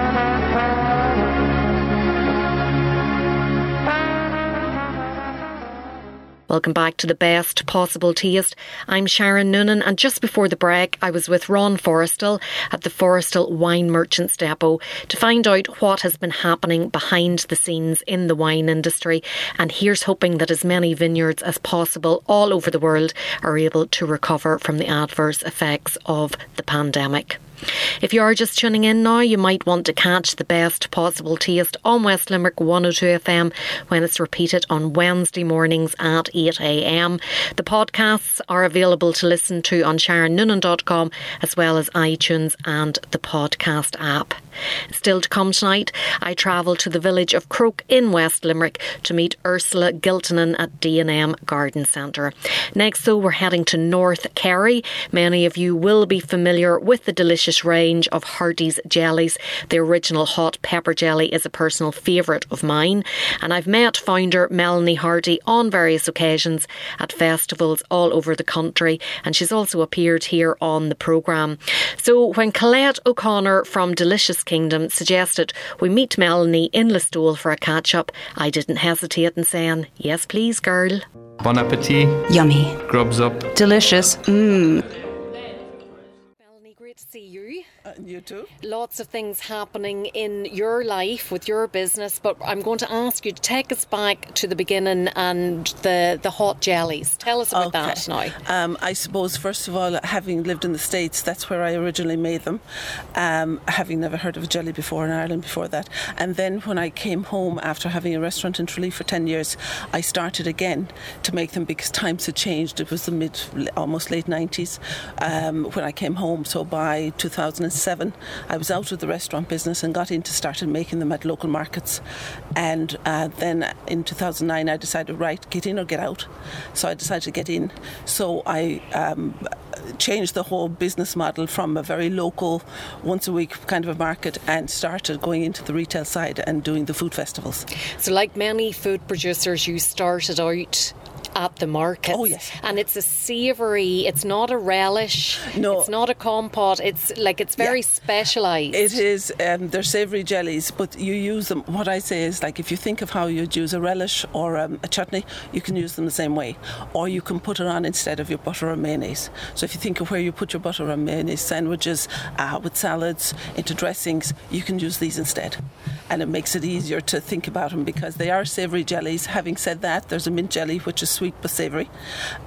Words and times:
Welcome 6.51 6.73
back 6.73 6.97
to 6.97 7.07
the 7.07 7.15
best 7.15 7.65
possible 7.65 8.13
taste. 8.13 8.57
I'm 8.85 9.05
Sharon 9.05 9.51
Noonan, 9.51 9.81
and 9.81 9.97
just 9.97 10.19
before 10.19 10.49
the 10.49 10.57
break, 10.57 10.97
I 11.01 11.09
was 11.09 11.29
with 11.29 11.47
Ron 11.47 11.77
Forrestal 11.77 12.41
at 12.73 12.81
the 12.81 12.89
Forrestal 12.89 13.49
Wine 13.49 13.89
Merchants 13.89 14.35
Depot 14.35 14.81
to 15.07 15.15
find 15.15 15.47
out 15.47 15.81
what 15.81 16.01
has 16.01 16.17
been 16.17 16.31
happening 16.31 16.89
behind 16.89 17.39
the 17.47 17.55
scenes 17.55 18.01
in 18.01 18.27
the 18.27 18.35
wine 18.35 18.67
industry. 18.67 19.23
And 19.57 19.71
here's 19.71 20.03
hoping 20.03 20.39
that 20.39 20.51
as 20.51 20.65
many 20.65 20.93
vineyards 20.93 21.41
as 21.41 21.57
possible 21.57 22.21
all 22.27 22.51
over 22.51 22.69
the 22.69 22.79
world 22.79 23.13
are 23.43 23.57
able 23.57 23.87
to 23.87 24.05
recover 24.05 24.59
from 24.59 24.77
the 24.77 24.87
adverse 24.87 25.43
effects 25.43 25.97
of 26.05 26.35
the 26.57 26.63
pandemic. 26.63 27.37
If 28.01 28.13
you 28.13 28.21
are 28.21 28.33
just 28.33 28.57
tuning 28.57 28.83
in 28.83 29.03
now, 29.03 29.19
you 29.19 29.37
might 29.37 29.65
want 29.65 29.85
to 29.85 29.93
catch 29.93 30.35
the 30.35 30.43
best 30.43 30.91
possible 30.91 31.37
taste 31.37 31.77
on 31.83 32.03
West 32.03 32.29
Limerick 32.29 32.59
102 32.59 33.19
FM 33.19 33.53
when 33.89 34.03
it's 34.03 34.19
repeated 34.19 34.65
on 34.69 34.93
Wednesday 34.93 35.43
mornings 35.43 35.95
at 35.99 36.25
8am. 36.33 37.21
The 37.55 37.63
podcasts 37.63 38.41
are 38.49 38.63
available 38.63 39.13
to 39.13 39.27
listen 39.27 39.61
to 39.63 39.83
on 39.83 39.97
SharonNoonan.com 39.97 41.11
as 41.41 41.55
well 41.55 41.77
as 41.77 41.89
iTunes 41.91 42.55
and 42.65 42.97
the 43.11 43.19
podcast 43.19 43.95
app. 43.99 44.33
Still 44.91 45.21
to 45.21 45.29
come 45.29 45.51
tonight, 45.51 45.91
I 46.21 46.33
travel 46.33 46.75
to 46.75 46.89
the 46.89 46.99
village 46.99 47.33
of 47.33 47.49
Croagh 47.49 47.81
in 47.87 48.11
West 48.11 48.43
Limerick 48.43 48.81
to 49.03 49.13
meet 49.13 49.35
Ursula 49.45 49.93
Giltonen 49.93 50.55
at 50.59 50.79
D&M 50.79 51.35
Garden 51.45 51.85
Centre. 51.85 52.33
Next, 52.75 53.05
though, 53.05 53.17
we're 53.17 53.31
heading 53.31 53.65
to 53.65 53.77
North 53.77 54.33
Kerry. 54.35 54.83
Many 55.11 55.45
of 55.45 55.57
you 55.57 55.75
will 55.75 56.05
be 56.05 56.19
familiar 56.19 56.79
with 56.79 57.05
the 57.05 57.13
delicious 57.13 57.50
range 57.63 58.07
of 58.09 58.23
Hardy's 58.23 58.79
jellies. 58.87 59.37
The 59.69 59.77
original 59.79 60.25
hot 60.25 60.57
pepper 60.61 60.93
jelly 60.93 61.33
is 61.33 61.45
a 61.45 61.49
personal 61.49 61.91
favourite 61.91 62.45
of 62.49 62.63
mine, 62.63 63.03
and 63.41 63.53
I've 63.53 63.67
met 63.67 63.97
founder 63.97 64.47
Melanie 64.49 64.95
Hardy 64.95 65.39
on 65.45 65.69
various 65.69 66.07
occasions 66.07 66.67
at 66.99 67.13
festivals 67.13 67.83
all 67.91 68.13
over 68.13 68.35
the 68.35 68.43
country, 68.43 68.99
and 69.23 69.35
she's 69.35 69.51
also 69.51 69.81
appeared 69.81 70.23
here 70.25 70.57
on 70.61 70.89
the 70.89 70.95
programme. 70.95 71.57
So 71.97 72.33
when 72.33 72.51
Colette 72.51 72.99
O'Connor 73.05 73.65
from 73.65 73.93
Delicious 73.93 74.43
Kingdom 74.43 74.89
suggested 74.89 75.53
we 75.79 75.89
meet 75.89 76.17
Melanie 76.17 76.69
in 76.73 76.87
Listowel 76.89 77.37
for 77.37 77.51
a 77.51 77.57
catch 77.57 77.93
up, 77.93 78.11
I 78.35 78.49
didn't 78.49 78.77
hesitate 78.77 79.37
in 79.37 79.43
saying, 79.43 79.87
Yes, 79.97 80.25
please, 80.25 80.59
girl. 80.59 80.99
Bon 81.43 81.57
appetit. 81.57 82.07
Yummy. 82.31 82.75
Grubs 82.87 83.19
up. 83.19 83.33
Delicious. 83.55 84.15
Mmm. 84.27 85.10
You. 88.07 88.21
Too. 88.21 88.45
Lots 88.63 88.99
of 88.99 89.07
things 89.07 89.39
happening 89.41 90.05
in 90.07 90.45
your 90.45 90.83
life 90.83 91.31
with 91.31 91.47
your 91.47 91.67
business, 91.67 92.19
but 92.19 92.37
I'm 92.43 92.61
going 92.61 92.77
to 92.79 92.91
ask 92.91 93.25
you 93.25 93.31
to 93.31 93.41
take 93.41 93.71
us 93.71 93.85
back 93.85 94.33
to 94.35 94.47
the 94.47 94.55
beginning 94.55 95.07
and 95.15 95.67
the, 95.81 96.19
the 96.21 96.29
hot 96.29 96.61
jellies. 96.61 97.17
Tell 97.17 97.41
us 97.41 97.51
about 97.51 97.67
Okay. 97.67 97.77
that 97.93 98.07
now. 98.07 98.63
Um, 98.63 98.77
I 98.81 98.93
suppose, 98.93 99.37
first 99.37 99.67
of 99.67 99.75
all, 99.75 99.99
having 100.03 100.43
lived 100.43 100.65
in 100.65 100.73
the 100.73 100.79
States, 100.79 101.21
that's 101.21 101.49
where 101.49 101.63
I 101.63 101.73
originally 101.73 102.17
made 102.17 102.41
them, 102.43 102.59
um, 103.15 103.59
having 103.67 103.99
never 103.99 104.17
heard 104.17 104.37
of 104.37 104.43
a 104.43 104.47
jelly 104.47 104.71
before 104.71 105.05
in 105.05 105.11
Ireland 105.11 105.41
before 105.43 105.67
that. 105.69 105.89
And 106.17 106.35
then 106.35 106.59
when 106.61 106.77
I 106.77 106.89
came 106.89 107.23
home 107.23 107.59
after 107.63 107.89
having 107.89 108.15
a 108.15 108.19
restaurant 108.19 108.59
in 108.59 108.65
Tralee 108.65 108.89
for 108.89 109.03
10 109.03 109.27
years, 109.27 109.57
I 109.93 110.01
started 110.01 110.47
again 110.47 110.89
to 111.23 111.33
make 111.35 111.51
them 111.51 111.65
because 111.65 111.89
times 111.91 112.25
had 112.25 112.35
changed. 112.35 112.79
It 112.79 112.89
was 112.91 113.05
the 113.05 113.11
mid, 113.11 113.39
almost 113.77 114.11
late 114.11 114.25
90s 114.27 114.79
um, 115.21 115.65
when 115.65 115.83
I 115.85 115.91
came 115.91 116.15
home. 116.15 116.45
So 116.45 116.63
by 116.63 117.11
2007, 117.17 117.90
I 118.49 118.57
was 118.57 118.71
out 118.71 118.91
of 118.91 118.99
the 118.99 119.07
restaurant 119.07 119.49
business 119.49 119.83
and 119.83 119.93
got 119.93 120.11
into 120.11 120.31
started 120.31 120.69
making 120.69 120.99
them 120.99 121.11
at 121.11 121.25
local 121.25 121.49
markets. 121.49 122.01
And 122.55 122.97
uh, 123.05 123.27
then 123.27 123.73
in 123.87 124.03
2009, 124.03 124.69
I 124.69 124.77
decided, 124.77 125.19
right, 125.19 125.47
get 125.49 125.65
in 125.65 125.79
or 125.79 125.85
get 125.85 125.99
out. 125.99 126.27
So 126.73 126.89
I 126.89 126.93
decided 126.93 127.23
to 127.23 127.31
get 127.31 127.49
in. 127.49 127.71
So 128.05 128.43
I 128.45 128.81
um, 128.93 129.33
changed 129.97 130.33
the 130.33 130.43
whole 130.43 130.69
business 130.69 131.15
model 131.15 131.47
from 131.47 131.77
a 131.77 131.83
very 131.83 132.09
local, 132.09 132.61
once 133.03 133.27
a 133.27 133.33
week 133.33 133.51
kind 133.67 133.85
of 133.85 133.95
a 133.95 133.97
market 133.97 134.37
and 134.47 134.69
started 134.69 135.21
going 135.21 135.43
into 135.43 135.63
the 135.63 135.73
retail 135.73 136.05
side 136.05 136.39
and 136.47 136.63
doing 136.63 136.85
the 136.85 136.93
food 136.93 137.13
festivals. 137.13 137.65
So, 137.97 138.13
like 138.13 138.35
many 138.35 138.71
food 138.71 139.07
producers, 139.07 139.67
you 139.67 139.79
started 139.79 140.39
out 140.39 140.93
at 141.35 141.55
the 141.57 141.67
market. 141.67 142.15
Oh, 142.17 142.25
yes. 142.25 142.51
And 142.63 142.77
it's 142.79 142.95
a 142.95 143.01
savoury, 143.01 144.05
it's 144.05 144.25
not 144.25 144.51
a 144.51 144.57
relish, 144.57 145.39
No. 145.57 145.79
it's 145.79 145.89
not 145.89 146.09
a 146.09 146.13
compote, 146.13 146.79
it's 146.79 147.15
like 147.17 147.39
it's 147.41 147.55
very 147.55 147.79
Yeah. 147.79 147.85
specialised. 147.87 148.75
It 148.75 148.93
is, 148.93 149.33
um, 149.39 149.69
they're 149.69 149.83
savoury 149.83 150.23
jellies, 150.23 150.71
but 150.71 150.99
you 150.99 151.13
use 151.13 151.47
them. 151.47 151.61
What 151.65 151.87
I 151.87 151.99
say 151.99 152.23
is, 152.23 152.43
like, 152.43 152.59
if 152.59 152.71
you 152.71 152.77
think 152.77 153.01
of 153.01 153.11
how 153.11 153.27
you'd 153.27 153.55
use 153.55 153.73
a 153.73 153.79
relish 153.81 154.25
or 154.33 154.57
um, 154.57 154.79
a 154.83 154.87
chutney, 154.87 155.25
you 155.51 155.61
can 155.61 155.75
use 155.75 155.93
them 155.95 156.05
the 156.05 156.11
same 156.11 156.35
way. 156.35 156.57
Or 156.93 157.07
you 157.07 157.21
can 157.21 157.39
put 157.39 157.59
it 157.59 157.67
on 157.67 157.85
instead 157.85 158.19
of 158.19 158.29
your 158.29 158.39
butter 158.39 158.69
or 158.69 158.75
mayonnaise. 158.75 159.29
So 159.55 159.63
if 159.65 159.73
you 159.73 159.79
think 159.81 160.01
of 160.01 160.11
where 160.11 160.19
you 160.19 160.31
put 160.31 160.53
your 160.53 160.59
butter 160.59 160.89
or 160.91 160.97
mayonnaise 160.97 161.41
sandwiches 161.41 162.07
uh, 162.37 162.59
with 162.63 162.75
salads 162.75 163.33
into 163.55 163.73
dressings, 163.73 164.33
you 164.49 164.61
can 164.61 164.79
use 164.79 164.97
these 164.97 165.17
instead. 165.17 165.57
And 166.09 166.21
it 166.21 166.27
makes 166.27 166.55
it 166.55 166.65
easier 166.65 166.99
to 167.01 167.21
think 167.21 167.47
about 167.47 167.71
them 167.71 167.83
because 167.83 168.15
they 168.15 168.29
are 168.29 168.43
savoury 168.45 168.83
jellies. 168.83 169.27
Having 169.27 169.57
said 169.57 169.81
that, 169.81 170.09
there's 170.09 170.27
a 170.27 170.31
mint 170.31 170.51
jelly, 170.51 170.77
which 170.79 171.01
is 171.01 171.09
sweet 171.21 171.35
but 171.43 171.51
savoury. 171.51 171.87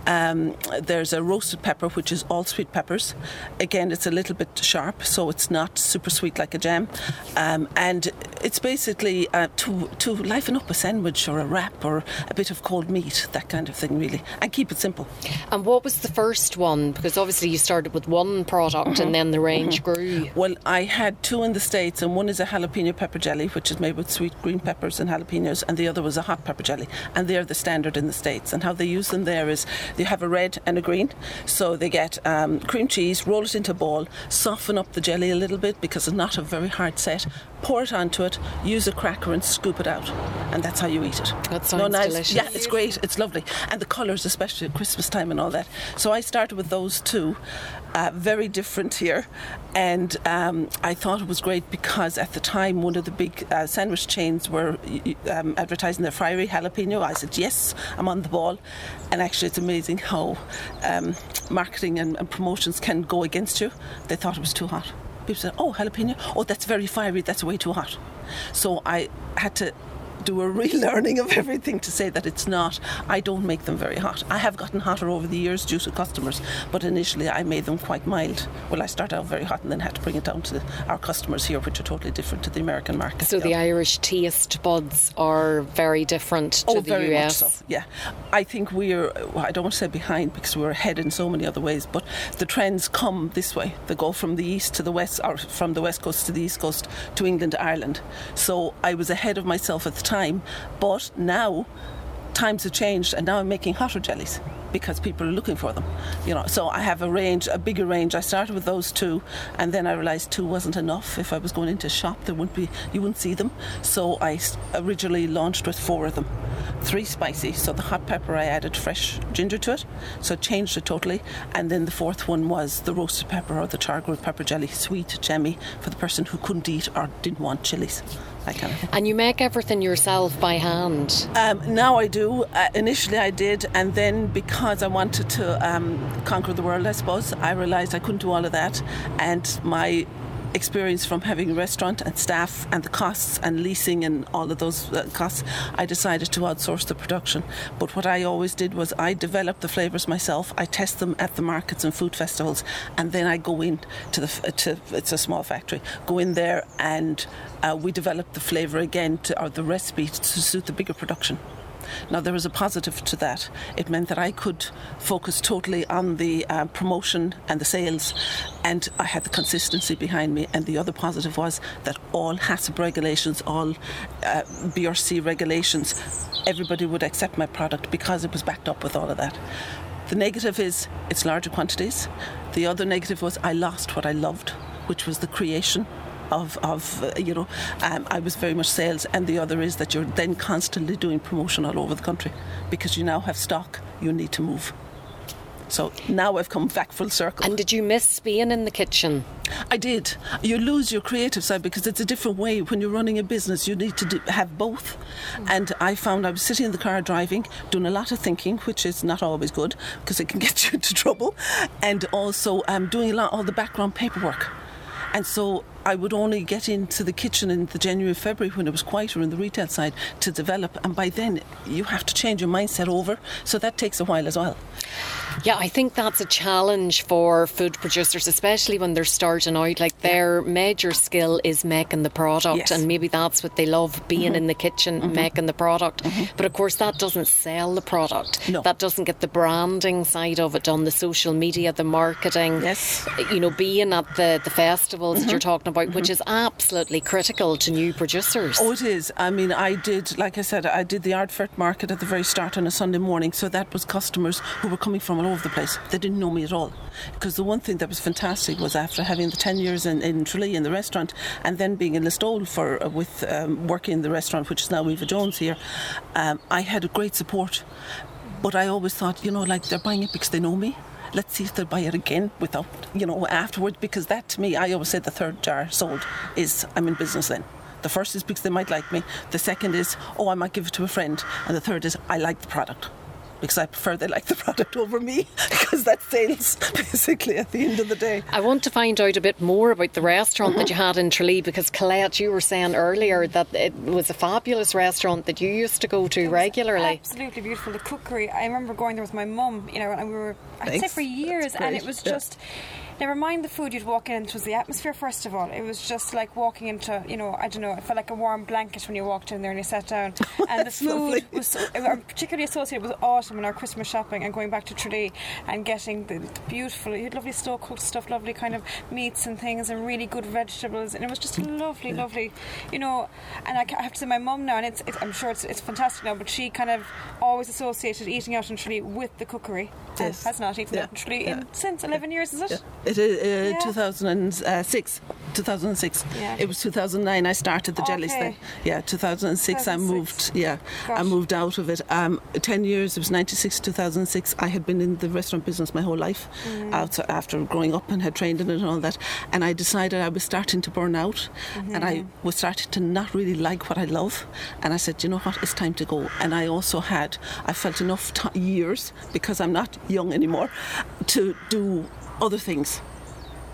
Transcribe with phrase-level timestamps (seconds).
[0.08, 3.14] Um, there's a roasted pepper, which is all sweet peppers.
[3.60, 6.88] Again, it's a little bit sharp, so it's not super sweet like a jam.
[7.37, 8.10] Um, and
[8.42, 12.50] it's basically uh, to, to liven up a sandwich or a wrap or a bit
[12.50, 14.20] of cold meat, that kind of thing, really.
[14.42, 15.06] And keep it simple.
[15.52, 16.90] and what was the first one?
[16.90, 19.02] Because obviously you started with one product Mm-hmm.
[19.02, 20.28] and then the range grew.
[20.34, 23.70] Well, I had two in the States, and one is a jalapeno pepper jelly, which
[23.70, 26.64] is made with sweet green peppers and jalapenos, and the other was a hot pepper
[26.64, 26.88] jelly.
[27.14, 28.52] And they're the standard in the States.
[28.52, 31.11] And how they use them there is they have a red and a green.
[31.46, 35.31] So they get um, cream cheese, roll it into a ball, soften up the jelly
[35.31, 37.27] a little bit because it's not a very hard set,
[37.62, 40.11] pour it onto it, use a cracker, and scoop it out.
[40.53, 41.33] And that's how you eat it.
[41.50, 42.09] That sounds knives.
[42.09, 42.35] delicious.
[42.35, 42.98] Yeah, it's great.
[43.03, 43.44] It's lovely.
[43.68, 45.68] And the colours, especially at Christmas time and all that.
[45.96, 47.37] So I started with those two,
[47.94, 49.26] uh, very different here.
[49.74, 53.46] And um, I thought it was great because at the time, one of the big
[53.50, 54.78] uh, sandwich chains were
[55.30, 57.02] um, advertising their fiery jalapeno.
[57.02, 58.59] I said, yes, I'm on the ball.
[59.11, 60.37] And actually, it's amazing how
[60.83, 61.14] um,
[61.50, 63.70] marketing and, and promotions can go against you.
[64.09, 64.92] They thought it was too hot.
[65.20, 66.16] People said, oh, jalapeno.
[66.37, 67.22] Oh, that's very fiery.
[67.22, 67.96] That's way too hot.
[68.52, 69.72] So I had to
[70.24, 72.80] do a relearning of everything to say that it's not.
[73.08, 74.22] I don't make them very hot.
[74.30, 76.40] I have gotten hotter over the years due to customers,
[76.72, 78.48] but initially I made them quite mild.
[78.70, 80.98] Well, I started out very hot and then had to bring it down to our
[80.98, 83.26] customers here, which are totally different to the American market.
[83.26, 83.54] So the.
[83.54, 87.42] Irish taste buds are very different to Oh, the very US.
[87.42, 87.64] much so.
[87.68, 87.84] Yeah,
[88.32, 89.12] I think we're.
[89.32, 91.87] Well, I don't want to say behind because we're ahead in so many other ways.
[91.87, 92.04] But
[92.38, 93.74] the trends come this way.
[93.87, 96.42] They go from the east to the west, or from the west coast to the
[96.42, 98.00] east coast to England to Ireland.
[98.34, 100.13] So I was ahead of myself at the time.
[100.81, 101.66] But now
[102.35, 104.40] times have changed, and now I'm making hotter jellies
[104.72, 105.85] because people are looking for them.
[106.27, 108.14] You know, so I have a range, a bigger range.
[108.16, 109.22] I started with those two,
[109.57, 111.16] and then I realised two wasn't enough.
[111.16, 113.53] If I was going into a shop, there wouldn't be, you wouldn't see them.
[113.83, 114.40] So I
[114.74, 116.27] originally launched with four of them,
[116.81, 117.53] three spicy.
[117.53, 119.85] So the hot pepper, I added fresh ginger to it,
[120.20, 121.22] so it changed it totally.
[121.55, 124.66] And then the fourth one was the roasted pepper or the char grilled pepper jelly,
[124.66, 128.03] sweet, jammy for the person who couldn't eat or didn't want chilies.
[128.44, 128.88] That kind of thing.
[128.92, 131.28] And you make everything yourself by hand.
[131.35, 132.44] Um, now I do.
[132.44, 136.92] Uh, initially I did, and then because I wanted to um, conquer the world, I
[136.92, 138.83] suppose, I realised I couldn't do all of that,
[139.18, 140.07] and my
[140.54, 144.58] experience from having a restaurant and staff and the costs and leasing and all of
[144.58, 147.42] those uh, costs, I decided to outsource the production.
[147.78, 150.54] But what I always did was I developed the flavours myself.
[150.56, 152.64] I test them at the markets and food festivals,
[152.96, 153.80] and then I go in
[154.12, 155.80] to the to it's a small factory.
[156.06, 157.26] Go in there and
[157.62, 161.38] uh, we develop the flavour again to, or the recipe to suit the bigger production.
[162.11, 163.48] Now, there was a positive to that.
[163.76, 164.66] It meant that I could
[164.98, 168.14] focus totally on the uh, promotion and the sales,
[168.62, 170.46] and I had the consistency behind me.
[170.52, 173.70] And the other positive was that all HACCP regulations, all
[174.24, 174.42] uh,
[174.74, 175.94] BRC regulations,
[176.46, 179.38] everybody would accept my product because it was backed up with all of that.
[180.09, 182.09] The negative is it's larger quantities.
[182.52, 184.50] The other negative was I lost what I loved,
[184.87, 185.87] which was the creation
[186.30, 187.46] of, of uh, you know,
[187.82, 191.20] um, I was very much sales, and the other is that you're then constantly doing
[191.20, 192.32] promotion all over the country
[192.70, 194.72] because you now have stock you need to move.
[195.68, 197.46] So now I've come back full circle.
[197.46, 199.24] And did you miss being in the kitchen?
[199.70, 200.16] I did.
[200.42, 202.60] You lose your creative side because it's a different way.
[202.62, 204.96] When you're running a business, you need to do, have both.
[205.48, 208.58] And I found I was sitting in the car driving, doing a lot of thinking,
[208.58, 211.34] which is not always good because it can get you into trouble,
[211.82, 214.52] and also um, doing a lot all the background paperwork.
[215.14, 218.72] And so I would only get into the kitchen in the January, February when it
[218.72, 220.77] was quieter in the retail side to develop.
[220.83, 223.18] And by then, you have to change your mindset over.
[223.44, 224.57] So that takes a while as well.
[225.42, 229.80] Yeah, I think that's a challenge for food producers, especially when they're starting out.
[229.80, 232.70] Like their major skill is making the product, Yes.
[232.70, 234.34] and maybe that's what they love being Mm-hmm.
[234.36, 235.12] in the kitchen, mm-hmm.
[235.12, 236.02] making the product.
[236.02, 236.36] Mm-hmm.
[236.36, 238.48] But of course, that doesn't sell the product.
[238.48, 238.62] No.
[238.62, 242.62] That doesn't get the branding side of it done, the social media, the marketing.
[242.62, 243.06] Yes.
[243.30, 245.30] You know, being at the, the festivals that mm-hmm.
[245.30, 248.58] you're talking about, which is absolutely critical to new producers.
[248.60, 249.12] Oh, it is.
[249.16, 252.24] I mean, I did, like I said, I did the Ardfert market at the very
[252.24, 253.32] start on a Sunday morning.
[253.32, 255.78] So that was customers who were coming from all over the place.
[255.90, 256.72] They didn't know me at all.
[257.12, 260.24] Because the one thing that was fantastic was after having the 10 years in, in
[260.24, 264.02] Tralee in the restaurant and then being in Listowel for, uh, with um, working in
[264.02, 265.56] the restaurant, which is now Eva Jones here,
[266.14, 267.64] um, I had a great support.
[268.42, 270.76] But I always thought, you know, like they're buying it because they know me.
[271.14, 273.76] Let's see if they'll buy it again without, you know, afterwards.
[273.80, 276.06] Because that to me, I always said the third jar sold
[276.37, 277.44] is I'm in business then.
[277.82, 279.02] The first is because they might like me.
[279.30, 281.22] The second is, oh, I might give it to a friend.
[281.46, 282.88] And the third is, I like the product.
[283.44, 285.26] Because I prefer they like the product over me.
[285.50, 288.22] Because that's sales, basically, at the end of the day.
[288.30, 291.11] I want to find out a bit more about the restaurant that you had in
[291.11, 295.50] Tralee because Colette, you were saying earlier that it was a fabulous restaurant that you
[295.50, 297.00] used to go to regularly.
[297.02, 297.72] Absolutely beautiful.
[297.72, 298.30] The cookery.
[298.30, 299.68] I remember going there with my mum.
[299.72, 302.18] You know, and we were I'd say for years, and it was Yeah.
[303.00, 305.50] Never mind the food you'd walk in, it was the atmosphere first of all.
[305.50, 308.14] It was just like walking into, you know, I don't know, it felt like a
[308.14, 310.14] warm blanket when you walked in there and you sat down.
[310.48, 314.50] And the food was so, particularly associated with autumn and our Christmas shopping and going
[314.50, 315.11] back to Tralee
[315.48, 319.26] and getting the, the beautiful, you had lovely slow cooked stuff, lovely kind of meats
[319.26, 320.94] and things and really good vegetables.
[320.94, 322.30] And it was just lovely, lovely,
[322.70, 323.09] you know.
[323.46, 325.44] And I, I have to say, my mum now, and it's, it's, I'm sure it's,
[325.44, 326.87] it's fantastic now, but she kind of
[327.20, 329.70] always associated eating out in Tralee with the cookery.
[329.98, 330.24] Yes.
[330.24, 330.83] has not eaten Yeah.
[330.85, 331.38] out in Tralee Yeah.
[331.40, 332.62] in, since 11 years, is it?
[332.86, 333.58] It is uh, Yeah.
[333.64, 335.00] 2006.
[335.34, 336.04] 2006.
[336.16, 336.36] Yeah.
[336.38, 338.20] It was 2009 I started the jellies Okay.
[338.20, 338.36] thing.
[338.64, 340.30] Yeah, 2006 I moved.
[340.34, 341.80] Yeah, I moved out of it.
[341.90, 342.96] Um, 10 years.
[342.96, 344.34] It was 96 2006.
[344.38, 346.72] I had been in the restaurant business my whole life, Mm.
[346.72, 348.96] out after growing up and had trained in it and all that.
[349.32, 351.84] And I decided I was starting to burn out, and Mm-hmm.
[351.84, 354.26] I was starting to not really like what I love.
[354.62, 356.08] And I said, you know what, it's time to go.
[356.20, 360.48] And I also had, I felt enough t- years because I'm not young anymore,
[361.06, 361.84] to do
[362.24, 362.80] other things.